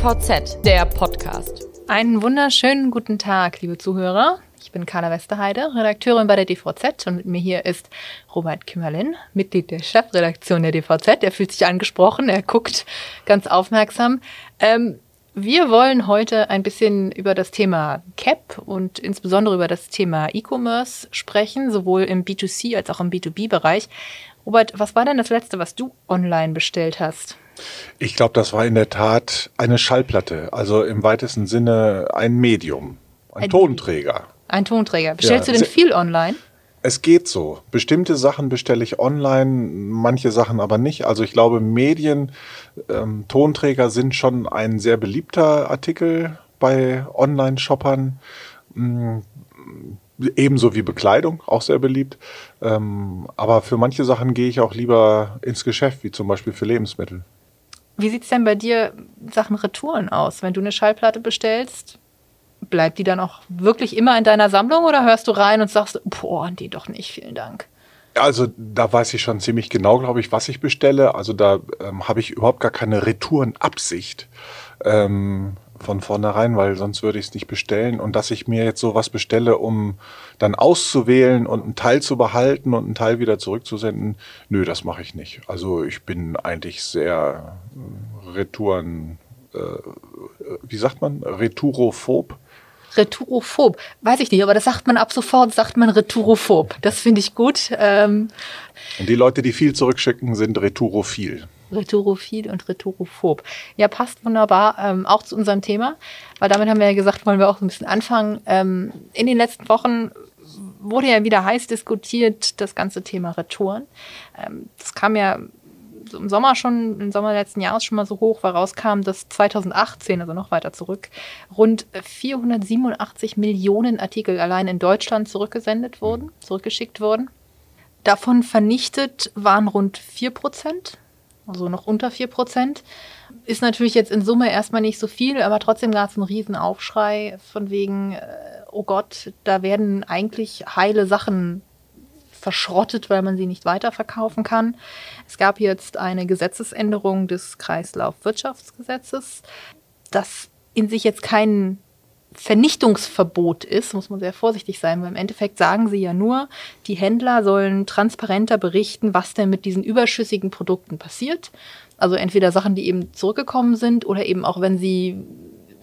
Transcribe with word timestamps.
DVZ, 0.00 0.62
der 0.64 0.86
Podcast. 0.86 1.68
Einen 1.86 2.22
wunderschönen 2.22 2.90
guten 2.90 3.18
Tag, 3.18 3.60
liebe 3.60 3.76
Zuhörer. 3.76 4.38
Ich 4.62 4.72
bin 4.72 4.86
Carla 4.86 5.10
Westerheide, 5.10 5.74
Redakteurin 5.74 6.26
bei 6.26 6.36
der 6.36 6.46
DVZ 6.46 7.06
und 7.06 7.16
mit 7.16 7.26
mir 7.26 7.38
hier 7.38 7.66
ist 7.66 7.90
Robert 8.34 8.66
Kümmerlin, 8.66 9.14
Mitglied 9.34 9.70
der 9.70 9.80
Chefredaktion 9.80 10.62
der 10.62 10.72
DVZ. 10.72 11.22
Er 11.22 11.30
fühlt 11.30 11.52
sich 11.52 11.66
angesprochen, 11.66 12.30
er 12.30 12.40
guckt 12.40 12.86
ganz 13.26 13.46
aufmerksam. 13.46 14.22
Ähm, 14.58 15.00
wir 15.34 15.68
wollen 15.68 16.06
heute 16.06 16.48
ein 16.48 16.62
bisschen 16.62 17.12
über 17.12 17.34
das 17.34 17.50
Thema 17.50 18.02
CAP 18.16 18.56
und 18.64 18.98
insbesondere 18.98 19.54
über 19.54 19.68
das 19.68 19.90
Thema 19.90 20.28
E-Commerce 20.32 21.08
sprechen, 21.10 21.70
sowohl 21.70 22.04
im 22.04 22.24
B2C 22.24 22.74
als 22.74 22.88
auch 22.88 23.00
im 23.00 23.10
B2B-Bereich. 23.10 23.90
Robert, 24.46 24.72
was 24.78 24.94
war 24.94 25.04
denn 25.04 25.18
das 25.18 25.28
letzte, 25.28 25.58
was 25.58 25.74
du 25.74 25.92
online 26.08 26.54
bestellt 26.54 27.00
hast? 27.00 27.36
Ich 27.98 28.16
glaube, 28.16 28.32
das 28.34 28.52
war 28.52 28.66
in 28.66 28.74
der 28.74 28.90
Tat 28.90 29.50
eine 29.56 29.78
Schallplatte, 29.78 30.52
also 30.52 30.82
im 30.84 31.02
weitesten 31.02 31.46
Sinne 31.46 32.08
ein 32.14 32.36
Medium, 32.36 32.98
ein, 33.32 33.44
ein 33.44 33.50
Tonträger. 33.50 34.24
Ein 34.48 34.64
Tonträger. 34.64 35.14
Bestellst 35.14 35.48
ja, 35.48 35.54
du 35.54 35.60
denn 35.60 35.68
viel 35.68 35.92
online? 35.92 36.34
Es 36.82 37.02
geht 37.02 37.28
so. 37.28 37.60
Bestimmte 37.70 38.16
Sachen 38.16 38.48
bestelle 38.48 38.82
ich 38.82 38.98
online, 38.98 39.68
manche 39.70 40.32
Sachen 40.32 40.60
aber 40.60 40.78
nicht. 40.78 41.06
Also 41.06 41.22
ich 41.22 41.32
glaube, 41.32 41.60
Medien, 41.60 42.32
ähm, 42.88 43.26
Tonträger 43.28 43.90
sind 43.90 44.14
schon 44.14 44.48
ein 44.48 44.78
sehr 44.78 44.96
beliebter 44.96 45.70
Artikel 45.70 46.38
bei 46.58 47.04
Online-Shoppern. 47.14 48.18
Ähm, 48.74 49.22
ebenso 50.36 50.74
wie 50.74 50.82
Bekleidung, 50.82 51.42
auch 51.46 51.62
sehr 51.62 51.78
beliebt. 51.78 52.18
Ähm, 52.62 53.28
aber 53.36 53.62
für 53.62 53.76
manche 53.76 54.04
Sachen 54.04 54.34
gehe 54.34 54.48
ich 54.48 54.60
auch 54.60 54.74
lieber 54.74 55.38
ins 55.42 55.64
Geschäft, 55.64 56.02
wie 56.02 56.10
zum 56.10 56.28
Beispiel 56.28 56.52
für 56.52 56.64
Lebensmittel. 56.64 57.24
Wie 58.00 58.10
sieht 58.10 58.24
es 58.24 58.28
denn 58.28 58.44
bei 58.44 58.54
dir 58.54 58.92
Sachen 59.30 59.56
Retouren 59.56 60.08
aus? 60.08 60.42
Wenn 60.42 60.52
du 60.52 60.60
eine 60.60 60.72
Schallplatte 60.72 61.20
bestellst, 61.20 61.98
bleibt 62.68 62.98
die 62.98 63.04
dann 63.04 63.20
auch 63.20 63.40
wirklich 63.48 63.96
immer 63.96 64.16
in 64.18 64.24
deiner 64.24 64.50
Sammlung 64.50 64.84
oder 64.84 65.04
hörst 65.04 65.28
du 65.28 65.32
rein 65.32 65.60
und 65.60 65.70
sagst, 65.70 66.00
boah, 66.04 66.50
die 66.50 66.68
doch 66.68 66.88
nicht, 66.88 67.10
vielen 67.12 67.34
Dank? 67.34 67.66
Also 68.14 68.48
da 68.56 68.92
weiß 68.92 69.14
ich 69.14 69.22
schon 69.22 69.40
ziemlich 69.40 69.70
genau, 69.70 69.98
glaube 69.98 70.20
ich, 70.20 70.32
was 70.32 70.48
ich 70.48 70.60
bestelle. 70.60 71.14
Also 71.14 71.32
da 71.32 71.60
ähm, 71.80 72.08
habe 72.08 72.20
ich 72.20 72.30
überhaupt 72.30 72.60
gar 72.60 72.72
keine 72.72 73.06
Retourenabsicht 73.06 74.28
ähm, 74.84 75.56
von 75.80 76.00
vornherein, 76.00 76.56
weil 76.56 76.76
sonst 76.76 77.02
würde 77.02 77.18
ich 77.18 77.26
es 77.26 77.34
nicht 77.34 77.46
bestellen. 77.46 78.00
Und 78.00 78.14
dass 78.14 78.30
ich 78.30 78.46
mir 78.46 78.64
jetzt 78.64 78.80
sowas 78.80 79.08
bestelle, 79.08 79.58
um 79.58 79.94
dann 80.38 80.54
auszuwählen 80.54 81.46
und 81.46 81.62
einen 81.62 81.74
Teil 81.74 82.02
zu 82.02 82.16
behalten 82.16 82.74
und 82.74 82.84
einen 82.84 82.94
Teil 82.94 83.18
wieder 83.18 83.38
zurückzusenden, 83.38 84.16
nö, 84.48 84.64
das 84.64 84.84
mache 84.84 85.02
ich 85.02 85.14
nicht. 85.14 85.40
Also 85.46 85.84
ich 85.84 86.02
bin 86.02 86.36
eigentlich 86.36 86.82
sehr 86.82 87.56
äh, 87.74 88.30
Retouren, 88.30 89.18
äh, 89.54 89.58
wie 90.62 90.76
sagt 90.76 91.00
man, 91.00 91.22
Retourophob. 91.22 92.36
Retourophob. 92.96 93.76
Weiß 94.02 94.20
ich 94.20 94.30
nicht, 94.30 94.42
aber 94.42 94.54
das 94.54 94.64
sagt 94.64 94.86
man 94.86 94.96
ab 94.96 95.12
sofort, 95.12 95.54
sagt 95.54 95.76
man 95.76 95.90
Retourophob. 95.90 96.76
Das 96.82 96.98
finde 96.98 97.20
ich 97.20 97.34
gut. 97.34 97.70
Ähm 97.78 98.28
und 98.98 99.08
die 99.08 99.14
Leute, 99.14 99.42
die 99.42 99.52
viel 99.52 99.74
zurückschicken, 99.74 100.34
sind 100.34 100.60
Retourophil. 100.60 101.46
Retourophil 101.72 102.50
und 102.50 102.68
Retourophob. 102.68 103.42
Ja, 103.76 103.88
passt 103.88 104.24
wunderbar 104.24 104.76
ähm, 104.78 105.06
auch 105.06 105.22
zu 105.22 105.36
unserem 105.36 105.62
Thema, 105.62 105.96
weil 106.38 106.48
damit 106.48 106.68
haben 106.68 106.80
wir 106.80 106.88
ja 106.88 106.94
gesagt, 106.94 107.26
wollen 107.26 107.38
wir 107.38 107.48
auch 107.48 107.58
so 107.58 107.64
ein 107.64 107.68
bisschen 107.68 107.86
anfangen. 107.86 108.40
Ähm, 108.46 108.92
in 109.12 109.26
den 109.26 109.36
letzten 109.36 109.68
Wochen 109.68 110.10
wurde 110.80 111.08
ja 111.08 111.24
wieder 111.24 111.44
heiß 111.44 111.66
diskutiert, 111.66 112.60
das 112.60 112.74
ganze 112.74 113.02
Thema 113.02 113.32
Retouren. 113.32 113.86
Ähm, 114.38 114.68
das 114.78 114.94
kam 114.94 115.16
ja 115.16 115.38
im 116.12 116.28
Sommer 116.28 116.54
schon, 116.56 117.00
im 117.00 117.12
Sommer 117.12 117.32
letzten 117.32 117.60
Jahres 117.60 117.84
schon 117.84 117.96
mal 117.96 118.06
so 118.06 118.20
hoch, 118.20 118.42
weil 118.42 118.52
rauskam, 118.52 119.02
dass 119.02 119.28
2018, 119.28 120.20
also 120.20 120.34
noch 120.34 120.50
weiter 120.50 120.72
zurück, 120.72 121.08
rund 121.56 121.86
487 122.02 123.36
Millionen 123.36 124.00
Artikel 124.00 124.40
allein 124.40 124.68
in 124.68 124.78
Deutschland 124.78 125.28
zurückgesendet 125.28 126.00
wurden, 126.02 126.32
zurückgeschickt 126.40 127.00
wurden. 127.00 127.30
Davon 128.04 128.42
vernichtet 128.42 129.30
waren 129.34 129.68
rund 129.68 129.98
4 129.98 130.30
Prozent, 130.30 130.98
also 131.50 131.68
noch 131.68 131.86
unter 131.86 132.10
4 132.10 132.26
Prozent. 132.26 132.82
Ist 133.44 133.62
natürlich 133.62 133.94
jetzt 133.94 134.10
in 134.10 134.22
Summe 134.22 134.50
erstmal 134.50 134.80
nicht 134.80 134.98
so 134.98 135.06
viel, 135.06 135.42
aber 135.42 135.58
trotzdem 135.58 135.90
gab 135.90 136.10
es 136.10 136.16
einen 136.16 136.24
riesen 136.24 136.56
Aufschrei 136.56 137.38
von 137.52 137.70
wegen, 137.70 138.12
äh, 138.12 138.62
oh 138.70 138.82
Gott, 138.82 139.32
da 139.44 139.62
werden 139.62 140.04
eigentlich 140.04 140.64
heile 140.74 141.06
Sachen 141.06 141.62
verschrottet, 142.30 143.10
weil 143.10 143.22
man 143.22 143.36
sie 143.36 143.46
nicht 143.46 143.64
weiterverkaufen 143.64 144.44
kann. 144.44 144.76
Es 145.28 145.38
gab 145.38 145.60
jetzt 145.60 145.96
eine 145.96 146.26
Gesetzesänderung 146.26 147.28
des 147.28 147.58
Kreislaufwirtschaftsgesetzes, 147.58 149.42
das 150.10 150.48
in 150.74 150.88
sich 150.88 151.04
jetzt 151.04 151.22
kein 151.22 151.78
Vernichtungsverbot 152.32 153.64
ist, 153.64 153.92
muss 153.92 154.08
man 154.08 154.20
sehr 154.20 154.32
vorsichtig 154.32 154.78
sein, 154.78 155.02
weil 155.02 155.08
im 155.08 155.16
Endeffekt 155.16 155.58
sagen 155.58 155.88
sie 155.88 156.00
ja 156.00 156.14
nur, 156.14 156.48
die 156.86 156.94
Händler 156.94 157.42
sollen 157.42 157.86
transparenter 157.86 158.56
berichten, 158.56 159.14
was 159.14 159.34
denn 159.34 159.50
mit 159.50 159.64
diesen 159.64 159.82
überschüssigen 159.82 160.50
Produkten 160.50 160.98
passiert. 160.98 161.50
Also 161.96 162.14
entweder 162.14 162.52
Sachen, 162.52 162.74
die 162.74 162.86
eben 162.86 163.12
zurückgekommen 163.12 163.76
sind 163.76 164.06
oder 164.06 164.24
eben 164.24 164.44
auch, 164.44 164.60
wenn 164.60 164.78
sie 164.78 165.24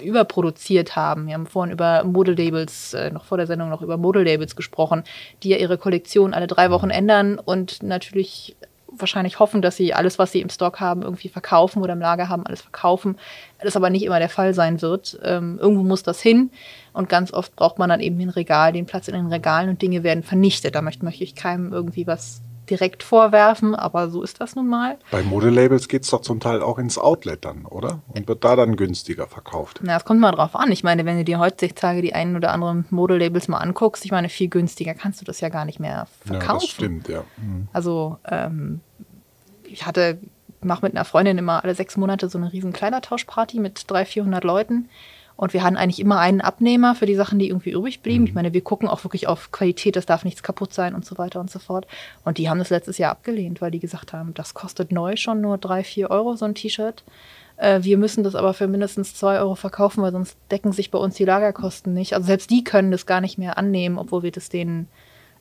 überproduziert 0.02 0.96
haben. 0.96 1.28
Wir 1.28 1.34
haben 1.34 1.48
vorhin 1.48 1.74
über 1.74 2.04
Modelabels, 2.04 2.94
äh, 2.94 3.12
noch 3.12 3.26
vor 3.26 3.38
der 3.38 3.48
Sendung 3.48 3.70
noch 3.70 3.82
über 3.82 3.98
Modelabels 3.98 4.56
gesprochen, 4.56 5.04
die 5.44 5.50
ja 5.50 5.58
ihre 5.58 5.78
Kollektion 5.78 6.34
alle 6.34 6.48
drei 6.48 6.72
Wochen 6.72 6.90
ändern 6.90 7.40
und 7.40 7.84
natürlich 7.84 8.56
wahrscheinlich 9.00 9.40
hoffen, 9.40 9.62
dass 9.62 9.76
sie 9.76 9.94
alles, 9.94 10.20
was 10.20 10.32
sie 10.32 10.42
im 10.42 10.50
Stock 10.50 10.80
haben, 10.80 11.02
irgendwie 11.02 11.30
verkaufen 11.30 11.82
oder 11.82 11.94
im 11.94 12.00
Lager 12.00 12.30
haben, 12.30 12.46
alles 12.46 12.62
verkaufen. 12.62 13.18
Das 13.62 13.76
aber 13.76 13.90
nicht 13.90 14.04
immer 14.04 14.20
der 14.20 14.30
Fall 14.30 14.54
sein 14.54 14.82
wird. 14.82 15.20
Ähm, 15.24 15.60
irgendwo 15.62 15.84
muss 15.84 16.04
das 16.04 16.22
hin 16.22 16.52
und 16.94 17.10
ganz 17.10 17.34
oft 17.34 17.56
braucht 17.56 17.80
man 17.80 17.90
dann 17.90 18.00
eben 18.00 18.20
ein 18.20 18.30
Regal, 18.30 18.74
den 18.74 18.86
Platz 18.86 19.08
in 19.08 19.14
den 19.14 19.28
Regalen 19.28 19.70
und 19.70 19.82
Dinge 19.82 20.04
werden 20.04 20.24
vernichtet. 20.24 20.76
Da 20.76 20.82
möchte, 20.82 21.06
möchte 21.06 21.24
ich 21.24 21.36
keinem 21.36 21.74
irgendwie 21.74 22.08
was 22.08 22.42
direkt 22.70 23.04
vorwerfen, 23.04 23.76
aber 23.76 24.10
so 24.10 24.24
ist 24.24 24.42
das 24.42 24.56
nun 24.56 24.68
mal. 24.68 24.98
Bei 25.12 25.24
Modelabels 25.24 25.88
geht 25.88 26.04
es 26.04 26.10
doch 26.10 26.22
zum 26.22 26.40
Teil 26.40 26.62
auch 26.62 26.78
ins 26.78 26.98
Outlet 26.98 27.44
dann, 27.46 27.66
oder? 27.66 28.02
Und 28.14 28.28
wird 28.28 28.44
da 28.44 28.56
dann 28.56 28.76
günstiger 28.76 29.28
verkauft. 29.28 29.80
Na, 29.84 29.98
es 29.98 30.06
kommt 30.06 30.20
mal 30.20 30.32
drauf 30.32 30.56
an. 30.56 30.72
Ich 30.72 30.84
meine, 30.84 31.06
wenn 31.06 31.18
du 31.18 31.24
dir 31.24 31.40
heutzutage 31.40 32.02
die 32.02 32.14
einen 32.14 32.36
oder 32.36 32.52
anderen 32.52 32.86
Modelabels 32.90 33.48
mal 33.48 33.58
anguckst, 33.58 34.06
ich 34.06 34.12
meine, 34.12 34.30
viel 34.30 34.50
günstiger 34.50 34.94
kannst 34.94 35.22
du 35.22 35.26
das 35.26 35.42
ja 35.42 35.50
gar 35.50 35.66
nicht 35.66 35.80
mehr 35.80 36.08
verkaufen. 36.26 36.48
Ja, 36.48 36.54
das 36.54 36.68
stimmt, 36.68 37.08
ja. 37.08 37.24
Mhm. 37.38 37.68
Also, 37.74 38.18
ähm, 38.30 38.82
ich 39.64 39.86
hatte, 39.86 40.20
mache 40.62 40.86
mit 40.86 40.94
einer 40.94 41.06
Freundin 41.06 41.38
immer 41.38 41.64
alle 41.64 41.76
sechs 41.76 41.98
Monate 41.98 42.30
so 42.30 42.38
eine 42.38 42.52
riesen 42.52 42.74
Kleidertauschparty 42.74 43.60
mit 43.60 43.90
300, 43.90 44.08
400 44.08 44.44
Leuten. 44.44 44.90
Und 45.38 45.54
wir 45.54 45.64
hatten 45.64 45.78
eigentlich 45.78 46.00
immer 46.00 46.20
einen 46.20 46.42
Abnehmer 46.42 46.96
für 46.96 47.06
die 47.06 47.16
Sachen, 47.16 47.38
die 47.38 47.48
irgendwie 47.48 47.70
übrig 47.70 48.02
blieben. 48.02 48.24
Mhm. 48.24 48.28
Ich 48.28 48.34
meine, 48.34 48.54
wir 48.54 48.62
gucken 48.62 48.90
auch 48.90 49.04
wirklich 49.04 49.28
auf 49.28 49.52
Qualität, 49.52 49.96
das 49.96 50.08
darf 50.08 50.26
nichts 50.26 50.44
kaputt 50.44 50.74
sein 50.74 50.96
und 50.96 51.06
so 51.06 51.18
weiter 51.18 51.40
und 51.40 51.50
so 51.50 51.60
fort. 51.60 51.88
Und 52.26 52.40
die 52.40 52.50
haben 52.50 52.58
das 52.58 52.72
letztes 52.72 52.98
Jahr 52.98 53.12
abgelehnt, 53.12 53.62
weil 53.62 53.72
die 53.72 53.80
gesagt 53.80 54.14
haben, 54.14 54.34
das 54.34 54.56
kostet 54.56 54.92
neu 54.92 55.16
schon 55.16 55.40
nur 55.40 55.58
drei, 55.58 55.84
vier 55.84 56.10
Euro, 56.10 56.36
so 56.36 56.46
ein 56.46 56.56
T-Shirt. 56.56 57.04
Äh, 57.58 57.84
wir 57.84 57.98
müssen 57.98 58.24
das 58.24 58.36
aber 58.36 58.54
für 58.56 58.68
mindestens 58.68 59.14
zwei 59.14 59.40
Euro 59.40 59.56
verkaufen, 59.56 60.02
weil 60.02 60.12
sonst 60.12 60.38
decken 60.50 60.72
sich 60.72 60.90
bei 60.90 60.98
uns 60.98 61.16
die 61.16 61.26
Lagerkosten 61.26 61.94
nicht. 61.94 62.14
Also 62.14 62.26
selbst 62.26 62.50
die 62.50 62.64
können 62.64 62.92
das 62.92 63.06
gar 63.06 63.22
nicht 63.22 63.38
mehr 63.38 63.58
annehmen, 63.58 64.00
obwohl 64.00 64.24
wir 64.24 64.32
das 64.32 64.50
denen 64.50 64.88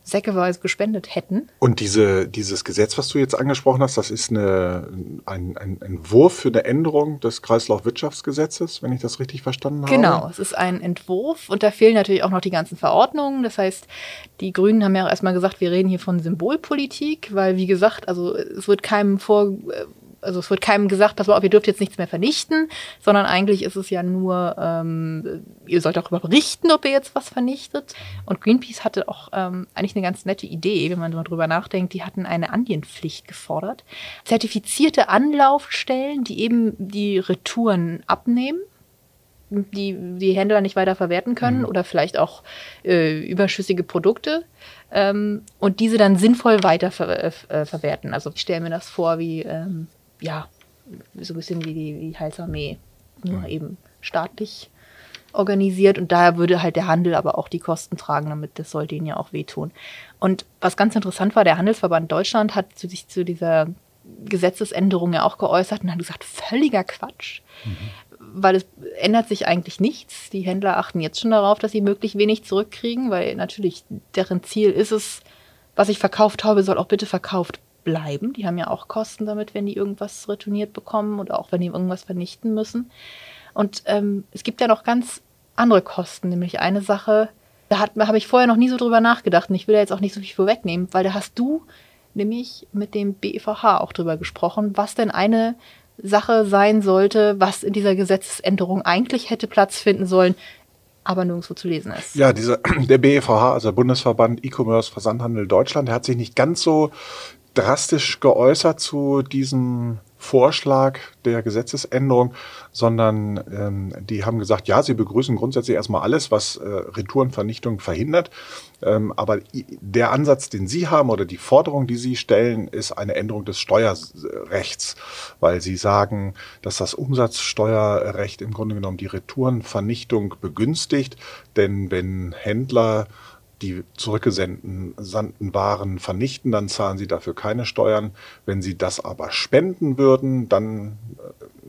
säckeweise 0.06 0.60
gespendet 0.60 1.14
hätten. 1.14 1.48
Und 1.58 1.80
diese, 1.80 2.28
dieses 2.28 2.64
Gesetz, 2.64 2.96
was 2.96 3.08
du 3.08 3.18
jetzt 3.18 3.34
angesprochen 3.34 3.82
hast, 3.82 3.96
das 3.96 4.12
ist 4.12 4.30
eine, 4.30 4.88
ein, 5.26 5.56
ein 5.56 5.80
Entwurf 5.82 6.34
für 6.34 6.48
eine 6.48 6.64
Änderung 6.64 7.18
des 7.18 7.42
Kreislaufwirtschaftsgesetzes, 7.42 8.84
wenn 8.84 8.92
ich 8.92 9.00
das 9.00 9.18
richtig 9.18 9.42
verstanden 9.42 9.82
habe. 9.82 9.90
Genau, 9.90 10.28
es 10.30 10.38
ist 10.38 10.56
ein 10.56 10.80
Entwurf 10.80 11.48
und 11.50 11.64
da 11.64 11.72
fehlen 11.72 11.94
natürlich 11.94 12.22
auch 12.22 12.30
noch 12.30 12.40
die 12.40 12.50
ganzen 12.50 12.76
Verordnungen. 12.76 13.42
Das 13.42 13.58
heißt, 13.58 13.88
die 14.40 14.52
Grünen 14.52 14.84
haben 14.84 14.94
ja 14.94 15.06
auch 15.06 15.10
erstmal 15.10 15.34
gesagt, 15.34 15.60
wir 15.60 15.72
reden 15.72 15.88
hier 15.88 15.98
von 15.98 16.20
Symbolpolitik, 16.20 17.34
weil 17.34 17.56
wie 17.56 17.66
gesagt, 17.66 18.08
also 18.08 18.36
es 18.36 18.68
wird 18.68 18.84
keinem 18.84 19.18
vor 19.18 19.54
also 20.26 20.40
es 20.40 20.50
wird 20.50 20.60
keinem 20.60 20.88
gesagt, 20.88 21.16
pass 21.16 21.26
mal 21.28 21.36
auf, 21.36 21.42
ihr 21.42 21.50
dürft 21.50 21.66
jetzt 21.66 21.80
nichts 21.80 21.98
mehr 21.98 22.06
vernichten, 22.06 22.68
sondern 23.00 23.24
eigentlich 23.26 23.62
ist 23.62 23.76
es 23.76 23.90
ja 23.90 24.02
nur, 24.02 24.56
ähm, 24.58 25.44
ihr 25.66 25.80
sollt 25.80 25.96
darüber 25.96 26.20
berichten, 26.20 26.70
ob 26.70 26.84
ihr 26.84 26.90
jetzt 26.90 27.14
was 27.14 27.28
vernichtet. 27.28 27.94
Und 28.26 28.40
Greenpeace 28.40 28.84
hatte 28.84 29.08
auch 29.08 29.28
ähm, 29.32 29.66
eigentlich 29.74 29.96
eine 29.96 30.04
ganz 30.04 30.24
nette 30.24 30.46
Idee, 30.46 30.90
wenn 30.90 30.98
man 30.98 31.12
so 31.12 31.22
drüber 31.22 31.46
nachdenkt. 31.46 31.94
Die 31.94 32.02
hatten 32.02 32.26
eine 32.26 32.52
Andienpflicht 32.52 33.26
gefordert. 33.28 33.84
Zertifizierte 34.24 35.08
Anlaufstellen, 35.08 36.24
die 36.24 36.40
eben 36.40 36.74
die 36.78 37.18
Retouren 37.18 38.02
abnehmen 38.06 38.58
die 39.48 39.96
die 40.18 40.32
Händler 40.32 40.60
nicht 40.60 40.76
weiter 40.76 40.96
verwerten 40.96 41.34
können 41.34 41.60
mhm. 41.60 41.66
oder 41.66 41.84
vielleicht 41.84 42.18
auch 42.18 42.42
äh, 42.84 43.20
überschüssige 43.20 43.82
Produkte 43.82 44.44
ähm, 44.90 45.42
und 45.58 45.80
diese 45.80 45.98
dann 45.98 46.16
sinnvoll 46.16 46.62
weiter 46.62 46.90
ver 46.90 47.24
äh, 47.24 47.64
verwerten. 47.64 48.12
Also 48.12 48.30
ich 48.34 48.40
stelle 48.40 48.60
mir 48.60 48.70
das 48.70 48.88
vor 48.88 49.18
wie 49.18 49.42
ähm, 49.42 49.86
ja, 50.26 50.48
so 51.20 51.34
ein 51.34 51.36
bisschen 51.36 51.64
wie 51.64 51.74
die, 51.74 51.96
wie 51.96 52.08
die 52.10 52.18
Heilsarmee, 52.18 52.78
nur 53.24 53.40
mhm. 53.40 53.46
eben 53.46 53.76
staatlich 54.00 54.70
organisiert 55.32 55.98
und 55.98 56.12
daher 56.12 56.36
würde 56.36 56.62
halt 56.62 56.76
der 56.76 56.86
Handel 56.86 57.14
aber 57.14 57.38
auch 57.38 57.48
die 57.48 57.58
Kosten 57.58 57.96
tragen, 57.96 58.30
damit 58.30 58.58
das 58.58 58.70
sollte 58.70 58.94
ihnen 58.94 59.06
ja 59.06 59.16
auch 59.16 59.32
wehtun. 59.32 59.70
Und 60.18 60.46
was 60.60 60.76
ganz 60.76 60.94
interessant 60.94 61.36
war, 61.36 61.44
der 61.44 61.58
Handelsverband 61.58 62.10
Deutschland 62.10 62.54
hat 62.54 62.78
zu 62.78 62.88
sich 62.88 63.08
zu 63.08 63.24
dieser 63.24 63.66
Gesetzesänderung 64.24 65.12
ja 65.12 65.24
auch 65.24 65.36
geäußert 65.36 65.82
und 65.82 65.90
hat 65.90 65.98
gesagt, 65.98 66.24
völliger 66.24 66.84
Quatsch. 66.84 67.40
Mhm. 67.64 67.76
weil 68.18 68.56
es 68.56 68.66
ändert 68.98 69.28
sich 69.28 69.46
eigentlich 69.46 69.78
nichts. 69.80 70.30
Die 70.30 70.40
Händler 70.40 70.78
achten 70.78 71.00
jetzt 71.00 71.20
schon 71.20 71.30
darauf, 71.30 71.58
dass 71.58 71.72
sie 71.72 71.80
möglichst 71.80 72.18
wenig 72.18 72.44
zurückkriegen, 72.44 73.10
weil 73.10 73.34
natürlich 73.34 73.84
deren 74.14 74.42
Ziel 74.42 74.70
ist 74.70 74.92
es, 74.92 75.20
was 75.74 75.88
ich 75.88 75.98
verkauft 75.98 76.44
habe, 76.44 76.62
soll 76.62 76.78
auch 76.78 76.86
bitte 76.86 77.06
verkauft 77.06 77.60
bleiben. 77.86 78.32
Die 78.32 78.46
haben 78.46 78.58
ja 78.58 78.66
auch 78.66 78.88
Kosten 78.88 79.26
damit, 79.26 79.54
wenn 79.54 79.64
die 79.64 79.76
irgendwas 79.76 80.28
retourniert 80.28 80.72
bekommen 80.72 81.20
oder 81.20 81.38
auch 81.38 81.52
wenn 81.52 81.60
die 81.60 81.68
irgendwas 81.68 82.02
vernichten 82.02 82.52
müssen. 82.52 82.90
Und 83.54 83.84
ähm, 83.86 84.24
es 84.32 84.42
gibt 84.42 84.60
ja 84.60 84.66
noch 84.66 84.82
ganz 84.82 85.22
andere 85.54 85.80
Kosten, 85.80 86.28
nämlich 86.28 86.58
eine 86.58 86.82
Sache, 86.82 87.30
da 87.68 87.78
habe 87.78 88.18
ich 88.18 88.26
vorher 88.26 88.48
noch 88.48 88.56
nie 88.56 88.68
so 88.68 88.76
drüber 88.76 89.00
nachgedacht 89.00 89.48
und 89.48 89.54
ich 89.54 89.68
will 89.68 89.74
da 89.74 89.80
jetzt 89.80 89.92
auch 89.92 90.00
nicht 90.00 90.14
so 90.14 90.20
viel 90.20 90.34
vorwegnehmen, 90.34 90.88
weil 90.90 91.04
da 91.04 91.14
hast 91.14 91.38
du 91.38 91.62
nämlich 92.14 92.66
mit 92.72 92.94
dem 92.94 93.14
BEVH 93.14 93.78
auch 93.78 93.92
drüber 93.92 94.16
gesprochen, 94.16 94.72
was 94.74 94.94
denn 94.94 95.10
eine 95.10 95.54
Sache 96.02 96.44
sein 96.44 96.82
sollte, 96.82 97.36
was 97.38 97.62
in 97.62 97.72
dieser 97.72 97.94
Gesetzesänderung 97.94 98.82
eigentlich 98.82 99.30
hätte 99.30 99.46
Platz 99.46 99.80
finden 99.80 100.06
sollen, 100.06 100.34
aber 101.06 101.24
nirgendwo 101.24 101.54
zu 101.54 101.68
lesen 101.68 101.92
ist. 101.92 102.16
Ja, 102.16 102.32
dieser, 102.32 102.58
der 102.88 102.98
BEVH, 102.98 103.54
also 103.54 103.68
der 103.68 103.74
Bundesverband 103.76 104.44
E-Commerce 104.44 104.90
Versandhandel 104.90 105.46
Deutschland, 105.46 105.88
der 105.88 105.94
hat 105.94 106.04
sich 106.04 106.16
nicht 106.16 106.36
ganz 106.36 106.62
so 106.62 106.90
drastisch 107.56 108.20
geäußert 108.20 108.80
zu 108.80 109.22
diesem 109.22 109.98
Vorschlag 110.18 110.98
der 111.24 111.42
Gesetzesänderung, 111.42 112.34
sondern 112.72 113.42
ähm, 113.52 113.92
die 114.00 114.24
haben 114.24 114.38
gesagt, 114.38 114.66
ja, 114.66 114.82
sie 114.82 114.94
begrüßen 114.94 115.36
grundsätzlich 115.36 115.76
erstmal 115.76 116.02
alles, 116.02 116.30
was 116.30 116.56
äh, 116.56 116.66
Retourenvernichtung 116.66 117.80
verhindert. 117.80 118.30
Ähm, 118.82 119.12
aber 119.16 119.38
der 119.52 120.12
Ansatz, 120.12 120.48
den 120.48 120.68
Sie 120.68 120.88
haben 120.88 121.10
oder 121.10 121.26
die 121.26 121.36
Forderung, 121.36 121.86
die 121.86 121.96
Sie 121.96 122.16
stellen, 122.16 122.66
ist 122.68 122.92
eine 122.92 123.14
Änderung 123.14 123.44
des 123.44 123.58
Steuerrechts, 123.58 124.96
weil 125.38 125.60
Sie 125.60 125.76
sagen, 125.76 126.34
dass 126.62 126.78
das 126.78 126.94
Umsatzsteuerrecht 126.94 128.42
im 128.42 128.52
Grunde 128.52 128.74
genommen 128.74 128.96
die 128.96 129.06
Retourenvernichtung 129.06 130.34
begünstigt. 130.40 131.16
Denn 131.56 131.90
wenn 131.90 132.34
Händler 132.36 133.06
die 133.62 133.84
zurückgesandten 133.96 134.94
Waren 135.38 135.98
vernichten, 135.98 136.52
dann 136.52 136.68
zahlen 136.68 136.98
sie 136.98 137.06
dafür 137.06 137.34
keine 137.34 137.64
Steuern. 137.64 138.10
Wenn 138.44 138.60
sie 138.62 138.76
das 138.76 139.02
aber 139.02 139.30
spenden 139.30 139.98
würden, 139.98 140.48
dann 140.48 140.98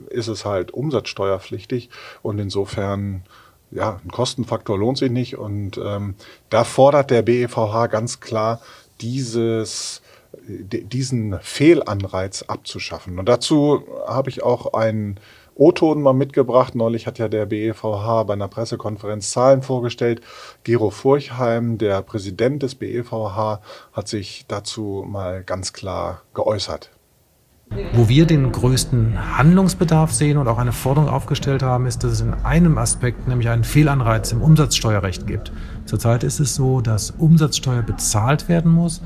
äh, 0.10 0.14
ist 0.14 0.28
es 0.28 0.46
halt 0.46 0.72
umsatzsteuerpflichtig 0.72 1.90
und 2.22 2.40
insofern 2.40 3.24
ja, 3.72 4.00
ein 4.04 4.12
Kostenfaktor 4.12 4.78
lohnt 4.78 4.98
sich 4.98 5.12
nicht 5.12 5.38
und 5.38 5.78
ähm, 5.78 6.16
da 6.50 6.64
fordert 6.64 7.12
der 7.12 7.22
BEVH 7.22 7.88
ganz 7.88 8.20
klar 8.22 8.62
dieses 9.02 10.02
diesen 10.48 11.40
Fehlanreiz 11.42 12.44
abzuschaffen. 12.44 13.20
Und 13.20 13.28
dazu 13.28 13.84
habe 14.08 14.30
ich 14.30 14.44
auch 14.44 14.74
einen 14.74 15.20
O-Ton 15.58 16.02
mal 16.02 16.14
mitgebracht. 16.14 16.76
Neulich 16.76 17.08
hat 17.08 17.18
ja 17.18 17.28
der 17.28 17.48
BEVH 17.48 18.24
bei 18.26 18.34
einer 18.34 18.48
Pressekonferenz 18.48 19.32
Zahlen 19.32 19.64
vorgestellt. 19.64 20.22
Gero 20.64 20.92
Furchheim, 20.92 21.78
der 21.78 22.04
Präsident 22.04 22.62
des 22.62 22.76
BEVH, 22.76 23.60
hat 23.92 24.08
sich 24.08 24.46
dazu 24.48 25.04
mal 25.08 25.44
ganz 25.44 25.74
klar 25.74 26.22
geäußert. 26.36 26.92
Wo 27.94 28.08
wir 28.08 28.26
den 28.26 28.52
größten 28.52 29.38
Handlungsbedarf 29.38 30.14
sehen 30.14 30.38
und 30.38 30.48
auch 30.48 30.58
eine 30.58 30.72
Forderung 30.72 31.10
aufgestellt 31.10 31.64
haben, 31.64 31.86
ist, 31.86 32.04
dass 32.04 32.14
es 32.14 32.22
in 32.22 32.34
einem 32.34 32.78
Aspekt, 32.78 33.28
nämlich 33.28 33.50
einen 33.50 33.66
Fehlanreiz 33.66 34.32
im 34.32 34.42
Umsatzsteuerrecht 34.42 35.28
gibt. 35.28 35.52
Zurzeit 35.86 36.24
ist 36.24 36.40
es 36.40 36.56
so, 36.56 36.80
dass 36.80 37.12
Umsatzsteuer 37.12 37.82
bezahlt 37.82 38.48
werden 38.48 38.72
muss, 38.72 39.02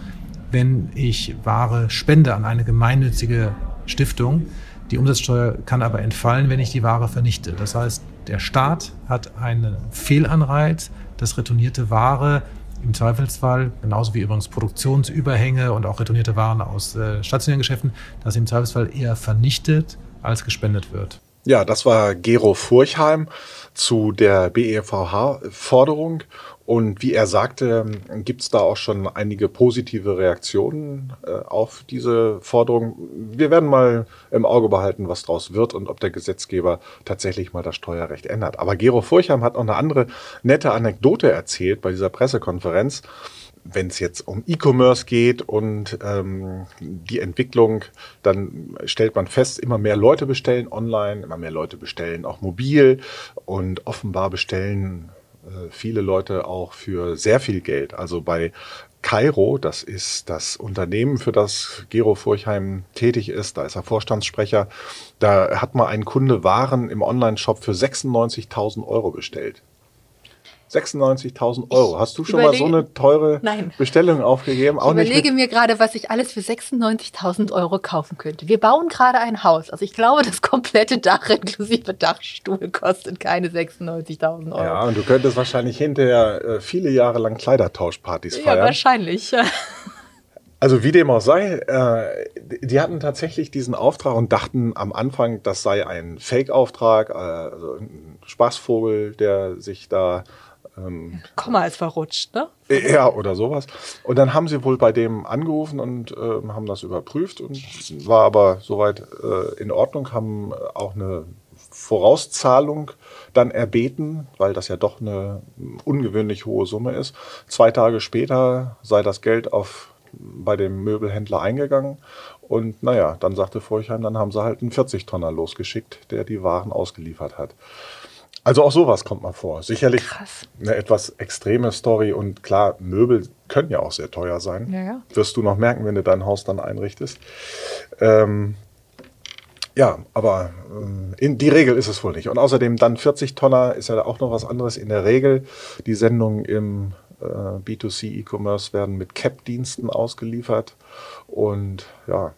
wenn 0.52 0.90
ich 0.94 1.36
Ware 1.44 1.90
spende 1.90 2.36
an 2.36 2.46
eine 2.46 2.64
gemeinnützige 2.64 3.56
Stiftung. 3.88 4.48
Die 4.92 4.98
Umsatzsteuer 4.98 5.58
kann 5.66 5.82
aber 5.82 6.02
entfallen, 6.02 6.50
wenn 6.50 6.60
ich 6.60 6.72
die 6.72 6.84
Ware 6.84 7.08
vernichte. 7.08 7.54
Das 7.54 7.76
heißt, 7.76 8.04
der 8.28 8.40
Staat 8.40 8.92
hat 9.08 9.38
einen 9.38 9.78
Fehlanreiz, 9.92 10.92
dass 11.16 11.38
retournierte 11.38 11.90
Ware 11.90 12.42
im 12.84 12.94
Zweifelsfall, 12.94 13.72
genauso 13.82 14.14
wie 14.14 14.20
übrigens 14.20 14.50
Produktionsüberhänge 14.50 15.72
und 15.72 15.86
auch 15.86 16.00
retournierte 16.00 16.36
Waren 16.36 16.62
aus 16.62 16.96
äh, 16.96 17.24
stationären 17.24 17.60
Geschäften, 17.60 17.94
dass 18.24 18.36
im 18.36 18.48
Zweifelsfall 18.48 18.90
eher 18.94 19.16
vernichtet 19.16 19.98
als 20.22 20.44
gespendet 20.44 20.92
wird. 20.92 21.22
Ja, 21.46 21.66
das 21.66 21.86
war 21.86 22.14
Gero 22.14 22.54
Furchheim 22.54 23.28
zu 23.74 24.12
der 24.12 24.50
BEVH-Forderung. 24.50 26.24
Und 26.72 27.02
wie 27.02 27.14
er 27.14 27.28
sagte, 27.28 27.86
gibt 28.24 28.44
es 28.44 28.50
da 28.50 28.60
auch 28.60 28.78
schon 28.78 29.06
einige 29.06 29.50
positive 29.50 30.18
Reaktionen 30.18 31.12
äh, 31.28 31.32
auf 31.32 31.84
diese 31.90 32.40
Forderung. 32.40 33.10
Wir 33.14 33.52
werden 33.52 33.68
mal 33.68 34.06
im 34.32 34.46
Auge 34.46 34.70
behalten, 34.70 35.10
was 35.10 35.24
daraus 35.24 35.52
wird 35.54 35.74
und 35.74 35.90
ob 35.90 36.00
der 36.00 36.12
Gesetzgeber 36.12 36.80
tatsächlich 37.04 37.52
mal 37.52 37.62
das 37.62 37.76
Steuerrecht 37.76 38.26
ändert. 38.26 38.58
Aber 38.58 38.78
Gero 38.78 39.02
Furchheim 39.02 39.44
hat 39.44 39.56
noch 39.56 39.60
eine 39.64 39.76
andere 39.76 40.08
nette 40.44 40.72
Anekdote 40.72 41.30
erzählt 41.30 41.82
bei 41.82 41.92
dieser 41.92 42.10
Pressekonferenz 42.10 43.02
wenn 43.64 43.88
es 43.88 44.00
jetzt 44.00 44.28
um 44.28 44.44
E-Commerce 44.48 45.06
geht 45.06 45.44
und 45.44 46.00
ähm, 46.04 46.66
die 46.80 47.20
Entwicklung, 47.20 47.84
dann 48.24 48.76
stellt 48.86 49.14
man 49.14 49.28
fest, 49.28 49.60
immer 49.60 49.78
mehr 49.78 49.96
Leute 49.96 50.26
bestellen 50.26 50.68
online, 50.68 51.22
immer 51.22 51.38
mehr 51.38 51.52
Leute 51.52 51.78
bestellen 51.78 52.26
auch 52.26 52.42
mobil 52.42 53.02
und 53.46 53.86
offenbar 53.86 54.32
bestellen 54.32 55.12
viele 55.70 56.02
Leute 56.02 56.46
auch 56.46 56.74
für 56.74 57.18
sehr 57.18 57.40
viel 57.40 57.62
Geld. 57.62 57.94
Also 57.94 58.22
bei 58.22 58.52
Cairo, 59.02 59.58
das 59.58 59.82
ist 59.84 60.30
das 60.30 60.56
Unternehmen, 60.56 61.18
für 61.18 61.32
das 61.32 61.86
Gero 61.90 62.16
Furchheim 62.16 62.84
tätig 62.94 63.30
ist, 63.30 63.58
da 63.58 63.66
ist 63.66 63.76
er 63.76 63.84
Vorstandssprecher, 63.84 64.68
da 65.20 65.60
hat 65.60 65.76
mal 65.76 65.88
ein 65.88 66.06
Kunde 66.06 66.44
Waren 66.44 66.90
im 66.90 67.02
Online-Shop 67.02 67.64
für 67.64 67.72
96.000 67.72 68.86
Euro 68.88 69.12
bestellt. 69.12 69.64
96.000 70.72 71.70
Euro. 71.70 72.00
Hast 72.00 72.18
du 72.18 72.24
schon 72.24 72.40
überlege, 72.40 72.64
mal 72.64 72.72
so 72.72 72.78
eine 72.78 72.94
teure 72.94 73.40
Nein. 73.42 73.74
Bestellung 73.78 74.22
aufgegeben? 74.22 74.80
Auch 74.80 74.96
ich 74.96 75.08
überlege 75.08 75.32
mir 75.32 75.48
gerade, 75.48 75.80
was 75.80 75.96
ich 75.96 76.10
alles 76.10 76.32
für 76.32 76.40
96.000 76.40 77.52
Euro 77.52 77.80
kaufen 77.80 78.18
könnte. 78.18 78.48
Wir 78.48 78.60
bauen 78.60 78.88
gerade 78.88 79.20
ein 79.20 79.44
Haus. 79.44 79.70
Also 79.70 79.84
ich 79.84 79.94
glaube, 79.94 80.22
das 80.24 80.42
komplette 80.42 80.98
Dach 80.98 81.30
inklusive 81.30 81.94
Dachstuhl 81.94 82.70
kostet 82.70 83.20
keine 83.20 83.50
96.000 83.50 84.52
Euro. 84.52 84.64
Ja, 84.64 84.84
und 84.84 84.98
du 84.98 85.04
könntest 85.04 85.36
wahrscheinlich 85.36 85.78
hinterher 85.78 86.44
äh, 86.44 86.62
viele 86.62 86.90
Jahre 86.90 87.20
lang 87.20 87.38
Kleidertauschpartys 87.38 88.38
feiern. 88.38 88.58
Ja, 88.58 88.64
wahrscheinlich. 88.64 89.34
Also 90.64 90.84
wie 90.84 90.92
dem 90.92 91.10
auch 91.10 91.22
sei, 91.22 91.54
äh, 91.54 92.30
die 92.62 92.80
hatten 92.80 93.00
tatsächlich 93.00 93.50
diesen 93.50 93.74
Auftrag 93.74 94.14
und 94.14 94.32
dachten 94.32 94.74
am 94.76 94.94
Anfang, 94.94 95.42
das 95.42 95.64
sei 95.64 95.88
ein 95.88 96.20
Fake-Auftrag, 96.20 97.10
äh, 97.10 97.14
also 97.14 97.78
ein 97.78 98.20
Spaßvogel, 98.28 99.16
der 99.16 99.60
sich 99.60 99.90
da 99.90 100.24
ähm, 100.78 101.22
Komma 101.36 101.66
ist 101.66 101.76
verrutscht, 101.76 102.34
ne? 102.34 102.50
Ja, 102.70 103.12
oder 103.12 103.36
sowas. 103.36 103.68
Und 104.04 104.18
dann 104.18 104.34
haben 104.34 104.48
sie 104.48 104.64
wohl 104.64 104.78
bei 104.78 104.92
dem 104.92 105.26
angerufen 105.26 105.80
und 105.80 106.12
äh, 106.12 106.48
haben 106.48 106.66
das 106.66 106.84
überprüft 106.84 107.42
und 107.42 107.62
war 108.08 108.24
aber 108.24 108.60
soweit 108.62 109.02
äh, 109.24 109.62
in 109.62 109.72
Ordnung, 109.72 110.12
haben 110.14 110.54
auch 110.74 110.96
eine 110.96 111.26
Vorauszahlung 111.72 112.92
dann 113.34 113.52
erbeten, 113.52 114.28
weil 114.38 114.54
das 114.54 114.68
ja 114.68 114.78
doch 114.78 115.00
eine 115.02 115.42
ungewöhnlich 115.86 116.46
hohe 116.46 116.66
Summe 116.66 116.94
ist. 116.94 117.16
Zwei 117.48 117.72
Tage 117.72 118.00
später 118.00 118.78
sei 118.82 119.04
das 119.04 119.22
Geld 119.22 119.54
auf, 119.54 119.94
bei 120.14 120.58
dem 120.58 120.84
Möbelhändler 120.84 121.42
eingegangen 121.42 121.98
und 122.42 122.84
naja, 122.84 123.16
dann 123.20 123.36
sagte 123.36 123.62
Furchheim, 123.62 124.02
dann 124.02 124.18
haben 124.18 124.32
sie 124.32 124.44
halt 124.44 124.62
einen 124.62 124.72
40-Tonner 124.72 125.32
losgeschickt, 125.32 126.12
der 126.12 126.26
die 126.26 126.44
Waren 126.44 126.74
ausgeliefert 126.74 127.38
hat. 127.38 127.56
Also 128.44 128.64
auch 128.64 128.72
sowas 128.72 129.06
kommt 129.06 129.22
mal 129.22 129.34
vor. 129.34 129.62
Sicherlich 129.62 130.04
Krass. 130.04 130.48
eine 130.60 130.76
etwas 130.76 131.10
extreme 131.10 131.72
Story 131.72 132.12
und 132.12 132.42
klar, 132.42 132.76
Möbel 132.80 133.28
können 133.48 133.70
ja 133.70 133.80
auch 133.80 133.92
sehr 133.92 134.10
teuer 134.10 134.40
sein. 134.40 134.72
Ja, 134.72 134.84
ja. 134.84 135.02
Wirst 135.14 135.38
du 135.38 135.44
noch 135.44 135.58
merken, 135.58 135.86
wenn 135.86 135.96
du 135.96 136.02
dein 136.02 136.26
Haus 136.26 136.44
dann 136.44 136.60
einrichtest. 136.60 137.20
Ähm, 138.00 138.56
ja, 139.76 140.00
aber 140.14 140.52
äh, 141.20 141.24
in 141.24 141.38
die 141.38 141.50
Regel 141.50 141.78
ist 141.78 141.88
es 141.88 142.04
wohl 142.04 142.14
nicht. 142.14 142.30
Und 142.30 142.40
außerdem 142.40 142.78
dann 142.78 142.98
40 142.98 143.36
Tonner 143.36 143.76
ist 143.76 143.90
ja 143.90 144.04
auch 144.04 144.20
noch 144.20 144.32
was 144.32 144.44
anderes. 144.44 144.76
In 144.76 144.90
der 144.90 145.06
Regel 145.06 145.46
die 145.86 145.96
Sendungen 145.96 146.44
im 146.44 146.94
äh, 147.22 147.26
B2C 147.26 148.08
E-Commerce 148.20 148.74
werden 148.74 148.98
mit 148.98 149.14
Cap-Diensten 149.14 149.90
ausgeliefert. 149.90 150.76
Und 151.28 151.86
ja, 152.08 152.34